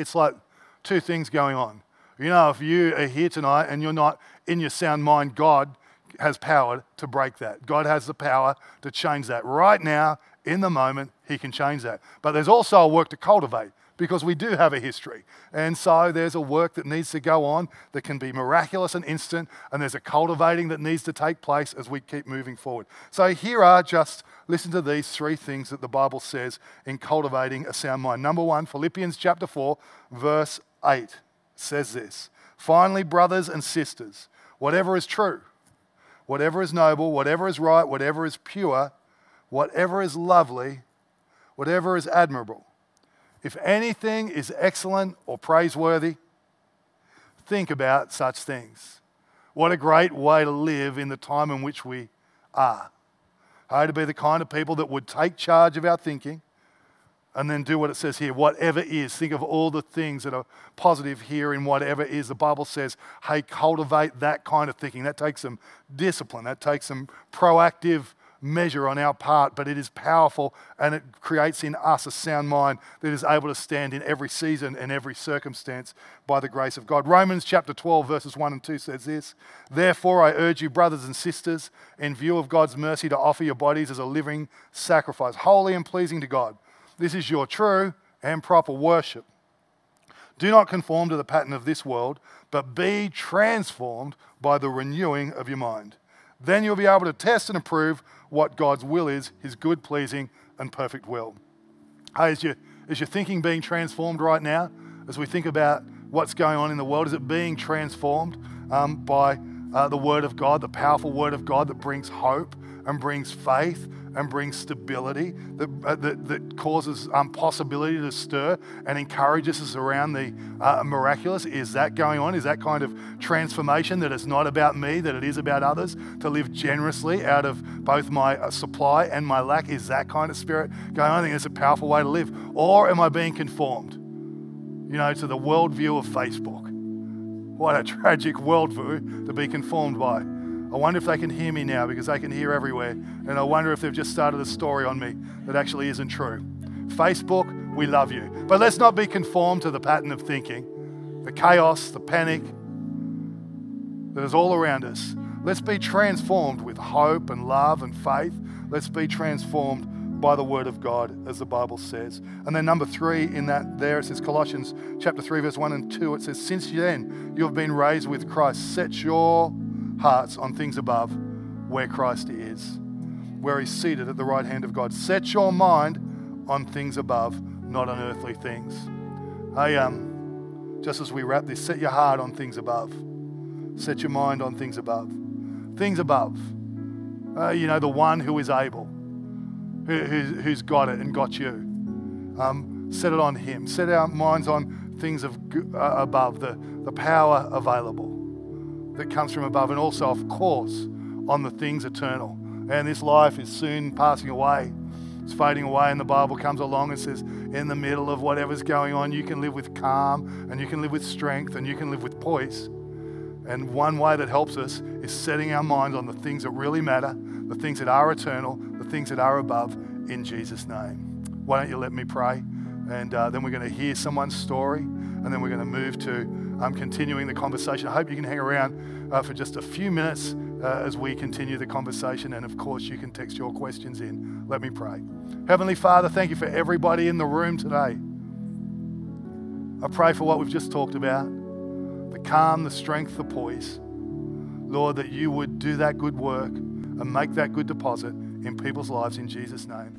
It's 0.00 0.14
like 0.14 0.34
two 0.82 1.00
things 1.00 1.28
going 1.30 1.56
on. 1.56 1.82
You 2.18 2.28
know, 2.28 2.50
if 2.50 2.60
you 2.60 2.94
are 2.96 3.06
here 3.06 3.28
tonight 3.28 3.66
and 3.68 3.82
you're 3.82 3.92
not 3.92 4.18
in 4.46 4.60
your 4.60 4.70
sound 4.70 5.04
mind, 5.04 5.34
God 5.34 5.76
has 6.18 6.38
power 6.38 6.84
to 6.96 7.06
break 7.06 7.38
that. 7.38 7.66
God 7.66 7.86
has 7.86 8.06
the 8.06 8.14
power 8.14 8.54
to 8.82 8.90
change 8.90 9.26
that. 9.28 9.44
Right 9.44 9.80
now, 9.80 10.18
in 10.44 10.60
the 10.60 10.70
moment, 10.70 11.12
He 11.28 11.38
can 11.38 11.52
change 11.52 11.82
that. 11.82 12.00
But 12.22 12.32
there's 12.32 12.48
also 12.48 12.80
a 12.80 12.88
work 12.88 13.08
to 13.10 13.16
cultivate 13.16 13.70
because 14.00 14.24
we 14.24 14.34
do 14.34 14.56
have 14.56 14.72
a 14.72 14.80
history. 14.80 15.24
And 15.52 15.76
so 15.76 16.10
there's 16.10 16.34
a 16.34 16.40
work 16.40 16.72
that 16.74 16.86
needs 16.86 17.10
to 17.10 17.20
go 17.20 17.44
on 17.44 17.68
that 17.92 18.00
can 18.00 18.18
be 18.18 18.32
miraculous 18.32 18.94
and 18.94 19.04
instant, 19.04 19.46
and 19.70 19.82
there's 19.82 19.94
a 19.94 20.00
cultivating 20.00 20.68
that 20.68 20.80
needs 20.80 21.02
to 21.02 21.12
take 21.12 21.42
place 21.42 21.74
as 21.74 21.90
we 21.90 22.00
keep 22.00 22.26
moving 22.26 22.56
forward. 22.56 22.86
So 23.10 23.34
here 23.34 23.62
are 23.62 23.82
just, 23.82 24.24
listen 24.48 24.70
to 24.70 24.80
these 24.80 25.10
three 25.10 25.36
things 25.36 25.68
that 25.68 25.82
the 25.82 25.88
Bible 25.88 26.18
says 26.18 26.58
in 26.86 26.96
cultivating 26.96 27.66
a 27.66 27.74
sound 27.74 28.00
mind. 28.00 28.22
Number 28.22 28.42
one, 28.42 28.64
Philippians 28.64 29.18
chapter 29.18 29.46
4, 29.46 29.76
verse 30.10 30.60
8 30.82 31.18
says 31.54 31.92
this 31.92 32.30
Finally, 32.56 33.02
brothers 33.02 33.50
and 33.50 33.62
sisters, 33.62 34.28
whatever 34.58 34.96
is 34.96 35.04
true, 35.04 35.42
whatever 36.24 36.62
is 36.62 36.72
noble, 36.72 37.12
whatever 37.12 37.46
is 37.46 37.60
right, 37.60 37.84
whatever 37.84 38.24
is 38.24 38.38
pure, 38.38 38.92
whatever 39.50 40.00
is 40.00 40.16
lovely, 40.16 40.80
whatever 41.54 41.98
is 41.98 42.06
admirable 42.06 42.64
if 43.42 43.56
anything 43.62 44.28
is 44.28 44.52
excellent 44.58 45.16
or 45.26 45.38
praiseworthy, 45.38 46.16
think 47.46 47.70
about 47.70 48.12
such 48.12 48.38
things. 48.38 49.00
What 49.54 49.72
a 49.72 49.76
great 49.76 50.12
way 50.12 50.44
to 50.44 50.50
live 50.50 50.98
in 50.98 51.08
the 51.08 51.16
time 51.16 51.50
in 51.50 51.62
which 51.62 51.84
we 51.84 52.08
are. 52.54 52.90
Hey, 53.68 53.86
to 53.86 53.92
be 53.92 54.04
the 54.04 54.14
kind 54.14 54.42
of 54.42 54.48
people 54.48 54.76
that 54.76 54.88
would 54.88 55.06
take 55.06 55.36
charge 55.36 55.76
of 55.76 55.84
our 55.84 55.96
thinking 55.96 56.42
and 57.34 57.48
then 57.48 57.62
do 57.62 57.78
what 57.78 57.90
it 57.90 57.94
says 57.94 58.18
here 58.18 58.32
whatever 58.32 58.80
is. 58.80 59.16
Think 59.16 59.32
of 59.32 59.42
all 59.42 59.70
the 59.70 59.82
things 59.82 60.24
that 60.24 60.34
are 60.34 60.46
positive 60.76 61.22
here 61.22 61.54
in 61.54 61.64
whatever 61.64 62.02
is. 62.02 62.28
The 62.28 62.34
Bible 62.34 62.64
says, 62.64 62.96
hey, 63.24 63.42
cultivate 63.42 64.18
that 64.20 64.44
kind 64.44 64.68
of 64.68 64.76
thinking. 64.76 65.04
That 65.04 65.16
takes 65.16 65.42
some 65.42 65.58
discipline, 65.94 66.44
that 66.44 66.60
takes 66.60 66.86
some 66.86 67.08
proactive 67.32 68.14
measure 68.42 68.88
on 68.88 68.98
our 68.98 69.14
part, 69.14 69.54
but 69.54 69.68
it 69.68 69.76
is 69.76 69.88
powerful 69.90 70.54
and 70.78 70.94
it 70.94 71.02
creates 71.20 71.62
in 71.62 71.74
us 71.76 72.06
a 72.06 72.10
sound 72.10 72.48
mind 72.48 72.78
that 73.00 73.12
is 73.12 73.24
able 73.24 73.48
to 73.48 73.54
stand 73.54 73.92
in 73.92 74.02
every 74.02 74.28
season 74.28 74.76
and 74.76 74.90
every 74.90 75.14
circumstance 75.14 75.94
by 76.26 76.40
the 76.40 76.48
grace 76.48 76.76
of 76.76 76.86
God. 76.86 77.06
Romans 77.06 77.44
chapter 77.44 77.74
12, 77.74 78.08
verses 78.08 78.36
1 78.36 78.52
and 78.52 78.62
2 78.62 78.78
says 78.78 79.04
this 79.04 79.34
Therefore, 79.70 80.22
I 80.22 80.32
urge 80.32 80.62
you, 80.62 80.70
brothers 80.70 81.04
and 81.04 81.14
sisters, 81.14 81.70
in 81.98 82.14
view 82.14 82.38
of 82.38 82.48
God's 82.48 82.76
mercy, 82.76 83.08
to 83.08 83.18
offer 83.18 83.44
your 83.44 83.54
bodies 83.54 83.90
as 83.90 83.98
a 83.98 84.04
living 84.04 84.48
sacrifice, 84.72 85.36
holy 85.36 85.74
and 85.74 85.84
pleasing 85.84 86.20
to 86.20 86.26
God. 86.26 86.56
This 86.98 87.14
is 87.14 87.30
your 87.30 87.46
true 87.46 87.94
and 88.22 88.42
proper 88.42 88.72
worship. 88.72 89.24
Do 90.38 90.50
not 90.50 90.68
conform 90.68 91.10
to 91.10 91.16
the 91.16 91.24
pattern 91.24 91.52
of 91.52 91.66
this 91.66 91.84
world, 91.84 92.18
but 92.50 92.74
be 92.74 93.10
transformed 93.10 94.16
by 94.40 94.56
the 94.56 94.70
renewing 94.70 95.32
of 95.32 95.48
your 95.48 95.58
mind. 95.58 95.96
Then 96.40 96.64
you'll 96.64 96.76
be 96.76 96.86
able 96.86 97.04
to 97.04 97.12
test 97.12 97.50
and 97.50 97.58
approve 97.58 98.02
what 98.30 98.56
God's 98.56 98.84
will 98.84 99.08
is, 99.08 99.32
his 99.40 99.54
good, 99.54 99.82
pleasing, 99.82 100.30
and 100.58 100.72
perfect 100.72 101.06
will. 101.06 101.36
Hey, 102.16 102.32
is 102.32 102.42
your, 102.42 102.56
is 102.88 103.00
your 103.00 103.06
thinking 103.06 103.42
being 103.42 103.60
transformed 103.60 104.20
right 104.20 104.42
now 104.42 104.70
as 105.08 105.18
we 105.18 105.26
think 105.26 105.46
about 105.46 105.84
what's 106.10 106.34
going 106.34 106.56
on 106.56 106.70
in 106.70 106.76
the 106.76 106.84
world? 106.84 107.06
Is 107.06 107.12
it 107.12 107.28
being 107.28 107.56
transformed 107.56 108.36
um, 108.70 108.96
by 108.96 109.38
uh, 109.74 109.88
the 109.88 109.96
Word 109.96 110.24
of 110.24 110.36
God, 110.36 110.60
the 110.60 110.68
powerful 110.68 111.12
Word 111.12 111.34
of 111.34 111.44
God 111.44 111.68
that 111.68 111.74
brings 111.74 112.08
hope 112.08 112.56
and 112.90 113.00
brings 113.00 113.30
faith 113.30 113.88
and 114.16 114.28
brings 114.28 114.56
stability, 114.56 115.30
that, 115.56 115.70
uh, 115.84 115.94
that, 115.94 116.26
that, 116.26 116.56
causes 116.56 117.08
um, 117.14 117.30
possibility 117.30 117.96
to 117.96 118.10
stir 118.10 118.58
and 118.84 118.98
encourages 118.98 119.62
us 119.62 119.76
around 119.76 120.12
the 120.12 120.34
uh, 120.60 120.82
miraculous? 120.84 121.44
Is 121.46 121.72
that 121.72 121.94
going 121.94 122.18
on? 122.18 122.34
Is 122.34 122.42
that 122.42 122.60
kind 122.60 122.82
of 122.82 122.92
transformation 123.20 124.00
that 124.00 124.10
it's 124.10 124.26
not 124.26 124.48
about 124.48 124.76
me, 124.76 125.00
that 125.00 125.14
it 125.14 125.22
is 125.22 125.36
about 125.36 125.62
others, 125.62 125.96
to 126.18 126.28
live 126.28 126.50
generously 126.50 127.24
out 127.24 127.44
of 127.44 127.84
both 127.84 128.10
my 128.10 128.36
uh, 128.36 128.50
supply 128.50 129.04
and 129.04 129.24
my 129.24 129.40
lack? 129.40 129.68
Is 129.68 129.86
that 129.86 130.08
kind 130.08 130.28
of 130.28 130.36
spirit 130.36 130.70
going 130.92 131.10
on? 131.10 131.20
I 131.20 131.22
think 131.22 131.36
it's 131.36 131.46
a 131.46 131.50
powerful 131.50 131.88
way 131.88 132.02
to 132.02 132.08
live. 132.08 132.34
Or 132.54 132.90
am 132.90 132.98
I 132.98 133.08
being 133.08 133.34
conformed, 133.34 133.92
you 133.92 134.98
know, 134.98 135.14
to 135.14 135.26
the 135.28 135.38
worldview 135.38 135.96
of 135.96 136.06
Facebook? 136.06 136.68
What 136.68 137.76
a 137.76 137.84
tragic 138.00 138.34
worldview 138.34 139.26
to 139.26 139.32
be 139.32 139.46
conformed 139.46 140.00
by. 140.00 140.39
I 140.72 140.76
wonder 140.76 140.98
if 140.98 141.04
they 141.04 141.18
can 141.18 141.30
hear 141.30 141.52
me 141.52 141.64
now 141.64 141.86
because 141.86 142.06
they 142.06 142.18
can 142.18 142.30
hear 142.30 142.52
everywhere. 142.52 142.90
And 142.90 143.32
I 143.32 143.42
wonder 143.42 143.72
if 143.72 143.80
they've 143.80 143.92
just 143.92 144.12
started 144.12 144.40
a 144.40 144.46
story 144.46 144.84
on 144.84 144.98
me 144.98 145.16
that 145.46 145.56
actually 145.56 145.88
isn't 145.88 146.08
true. 146.08 146.40
Facebook, 146.88 147.74
we 147.74 147.86
love 147.86 148.12
you. 148.12 148.30
But 148.46 148.60
let's 148.60 148.78
not 148.78 148.94
be 148.94 149.06
conformed 149.06 149.62
to 149.62 149.70
the 149.70 149.80
pattern 149.80 150.12
of 150.12 150.22
thinking, 150.22 151.22
the 151.24 151.32
chaos, 151.32 151.90
the 151.90 152.00
panic 152.00 152.42
that 154.14 154.22
is 154.22 154.34
all 154.34 154.54
around 154.54 154.84
us. 154.84 155.16
Let's 155.42 155.60
be 155.60 155.78
transformed 155.78 156.60
with 156.60 156.76
hope 156.76 157.30
and 157.30 157.48
love 157.48 157.82
and 157.82 157.96
faith. 157.96 158.34
Let's 158.68 158.88
be 158.88 159.08
transformed 159.08 160.20
by 160.20 160.36
the 160.36 160.44
word 160.44 160.66
of 160.66 160.80
God, 160.80 161.26
as 161.26 161.38
the 161.38 161.46
Bible 161.46 161.78
says. 161.78 162.20
And 162.46 162.54
then 162.54 162.64
number 162.64 162.84
three 162.84 163.24
in 163.24 163.46
that 163.46 163.78
there 163.78 163.98
it 163.98 164.04
says 164.04 164.20
Colossians 164.20 164.74
chapter 165.02 165.22
3, 165.22 165.40
verse 165.40 165.56
1 165.56 165.72
and 165.72 165.90
2. 165.90 166.14
It 166.14 166.22
says, 166.22 166.40
Since 166.40 166.70
then 166.70 167.34
you 167.36 167.44
have 167.44 167.54
been 167.54 167.72
raised 167.72 168.06
with 168.06 168.28
Christ, 168.28 168.74
set 168.74 169.02
your 169.02 169.50
hearts 170.00 170.36
on 170.36 170.54
things 170.54 170.78
above 170.78 171.14
where 171.68 171.86
Christ 171.86 172.30
is, 172.30 172.78
where 173.40 173.60
he's 173.60 173.70
seated 173.70 174.08
at 174.08 174.16
the 174.16 174.24
right 174.24 174.44
hand 174.44 174.64
of 174.64 174.72
God. 174.72 174.92
Set 174.92 175.32
your 175.32 175.52
mind 175.52 176.44
on 176.48 176.66
things 176.66 176.96
above, 176.96 177.40
not 177.64 177.88
on 177.88 177.98
earthly 177.98 178.34
things. 178.34 178.74
Hey, 179.54 179.76
um, 179.76 180.78
just 180.82 181.00
as 181.00 181.12
we 181.12 181.22
wrap 181.22 181.46
this, 181.46 181.64
set 181.64 181.78
your 181.78 181.90
heart 181.90 182.18
on 182.18 182.32
things 182.32 182.56
above. 182.56 182.92
Set 183.76 184.00
your 184.00 184.10
mind 184.10 184.42
on 184.42 184.54
things 184.54 184.78
above. 184.78 185.12
Things 185.76 185.98
above. 185.98 186.38
Uh, 187.36 187.50
you 187.50 187.66
know, 187.66 187.78
the 187.78 187.88
one 187.88 188.20
who 188.20 188.38
is 188.38 188.50
able, 188.50 188.86
who, 189.86 189.98
who, 190.00 190.22
who's 190.40 190.62
got 190.62 190.88
it 190.88 190.98
and 190.98 191.14
got 191.14 191.38
you. 191.38 191.48
Um, 192.38 192.88
set 192.90 193.12
it 193.12 193.20
on 193.20 193.36
him. 193.36 193.66
Set 193.66 193.88
our 193.90 194.08
minds 194.08 194.48
on 194.48 194.96
things 194.98 195.24
of, 195.24 195.38
uh, 195.74 195.78
above, 195.78 196.40
the, 196.40 196.58
the 196.84 196.92
power 196.92 197.48
available 197.52 198.09
that 198.94 199.10
comes 199.10 199.32
from 199.32 199.44
above, 199.44 199.70
and 199.70 199.78
also, 199.78 200.06
of 200.06 200.28
course, 200.28 200.86
on 201.28 201.42
the 201.42 201.50
things 201.50 201.84
eternal. 201.84 202.36
And 202.70 202.86
this 202.86 203.02
life 203.02 203.38
is 203.38 203.48
soon 203.48 203.92
passing 203.92 204.28
away. 204.28 204.72
It's 205.22 205.32
fading 205.32 205.64
away, 205.64 205.90
and 205.90 206.00
the 206.00 206.04
Bible 206.04 206.36
comes 206.36 206.60
along 206.60 206.90
and 206.90 206.98
says, 206.98 207.20
in 207.20 207.68
the 207.68 207.74
middle 207.74 208.10
of 208.10 208.22
whatever's 208.22 208.62
going 208.62 208.94
on, 208.94 209.12
you 209.12 209.22
can 209.22 209.40
live 209.40 209.54
with 209.54 209.74
calm, 209.74 210.48
and 210.50 210.60
you 210.60 210.66
can 210.66 210.82
live 210.82 210.92
with 210.92 211.04
strength, 211.04 211.56
and 211.56 211.66
you 211.66 211.76
can 211.76 211.90
live 211.90 212.02
with 212.02 212.20
poise. 212.20 212.66
And 213.46 213.70
one 213.70 213.98
way 213.98 214.16
that 214.16 214.28
helps 214.28 214.56
us 214.56 214.80
is 215.02 215.12
setting 215.12 215.52
our 215.52 215.62
minds 215.62 215.96
on 215.96 216.06
the 216.06 216.12
things 216.12 216.44
that 216.44 216.50
really 216.50 216.80
matter, 216.80 217.16
the 217.48 217.54
things 217.54 217.78
that 217.80 217.88
are 217.88 218.12
eternal, 218.12 218.56
the 218.78 218.84
things 218.84 219.08
that 219.08 219.18
are 219.18 219.38
above, 219.38 219.72
in 220.08 220.24
Jesus' 220.24 220.66
name. 220.66 221.24
Why 221.44 221.60
don't 221.60 221.68
you 221.68 221.76
let 221.76 221.92
me 221.92 222.04
pray? 222.04 222.42
And 222.90 223.14
uh, 223.14 223.30
then 223.30 223.42
we're 223.42 223.50
going 223.50 223.68
to 223.68 223.74
hear 223.74 223.94
someone's 223.94 224.36
story, 224.36 224.82
and 225.24 225.32
then 225.32 225.40
we're 225.40 225.48
going 225.48 225.60
to 225.60 225.66
move 225.66 225.98
to 226.00 226.22
um, 226.62 226.74
continuing 226.74 227.26
the 227.26 227.34
conversation. 227.34 227.88
I 227.88 227.92
hope 227.92 228.10
you 228.10 228.16
can 228.16 228.24
hang 228.24 228.38
around 228.38 229.12
uh, 229.12 229.22
for 229.22 229.34
just 229.34 229.56
a 229.56 229.62
few 229.62 229.90
minutes 229.90 230.34
uh, 230.62 230.82
as 230.84 230.96
we 230.96 231.14
continue 231.14 231.58
the 231.58 231.66
conversation. 231.66 232.32
And 232.32 232.44
of 232.44 232.56
course, 232.56 232.84
you 232.84 232.98
can 232.98 233.10
text 233.10 233.36
your 233.36 233.52
questions 233.52 234.00
in. 234.00 234.44
Let 234.48 234.60
me 234.60 234.70
pray. 234.70 235.02
Heavenly 235.46 235.74
Father, 235.74 236.08
thank 236.08 236.30
you 236.30 236.36
for 236.36 236.46
everybody 236.46 237.08
in 237.08 237.18
the 237.18 237.26
room 237.26 237.56
today. 237.56 237.96
I 239.82 239.88
pray 239.88 240.12
for 240.12 240.24
what 240.24 240.38
we've 240.38 240.48
just 240.48 240.70
talked 240.70 240.94
about 240.94 241.24
the 242.12 242.18
calm, 242.18 242.64
the 242.64 242.70
strength, 242.70 243.16
the 243.16 243.24
poise. 243.24 243.78
Lord, 243.82 244.96
that 244.96 245.10
you 245.10 245.30
would 245.30 245.58
do 245.58 245.76
that 245.76 245.98
good 245.98 246.16
work 246.16 246.52
and 246.52 247.12
make 247.12 247.34
that 247.34 247.52
good 247.52 247.66
deposit 247.66 248.10
in 248.10 248.56
people's 248.56 248.90
lives 248.90 249.18
in 249.18 249.28
Jesus' 249.28 249.66
name. 249.66 249.98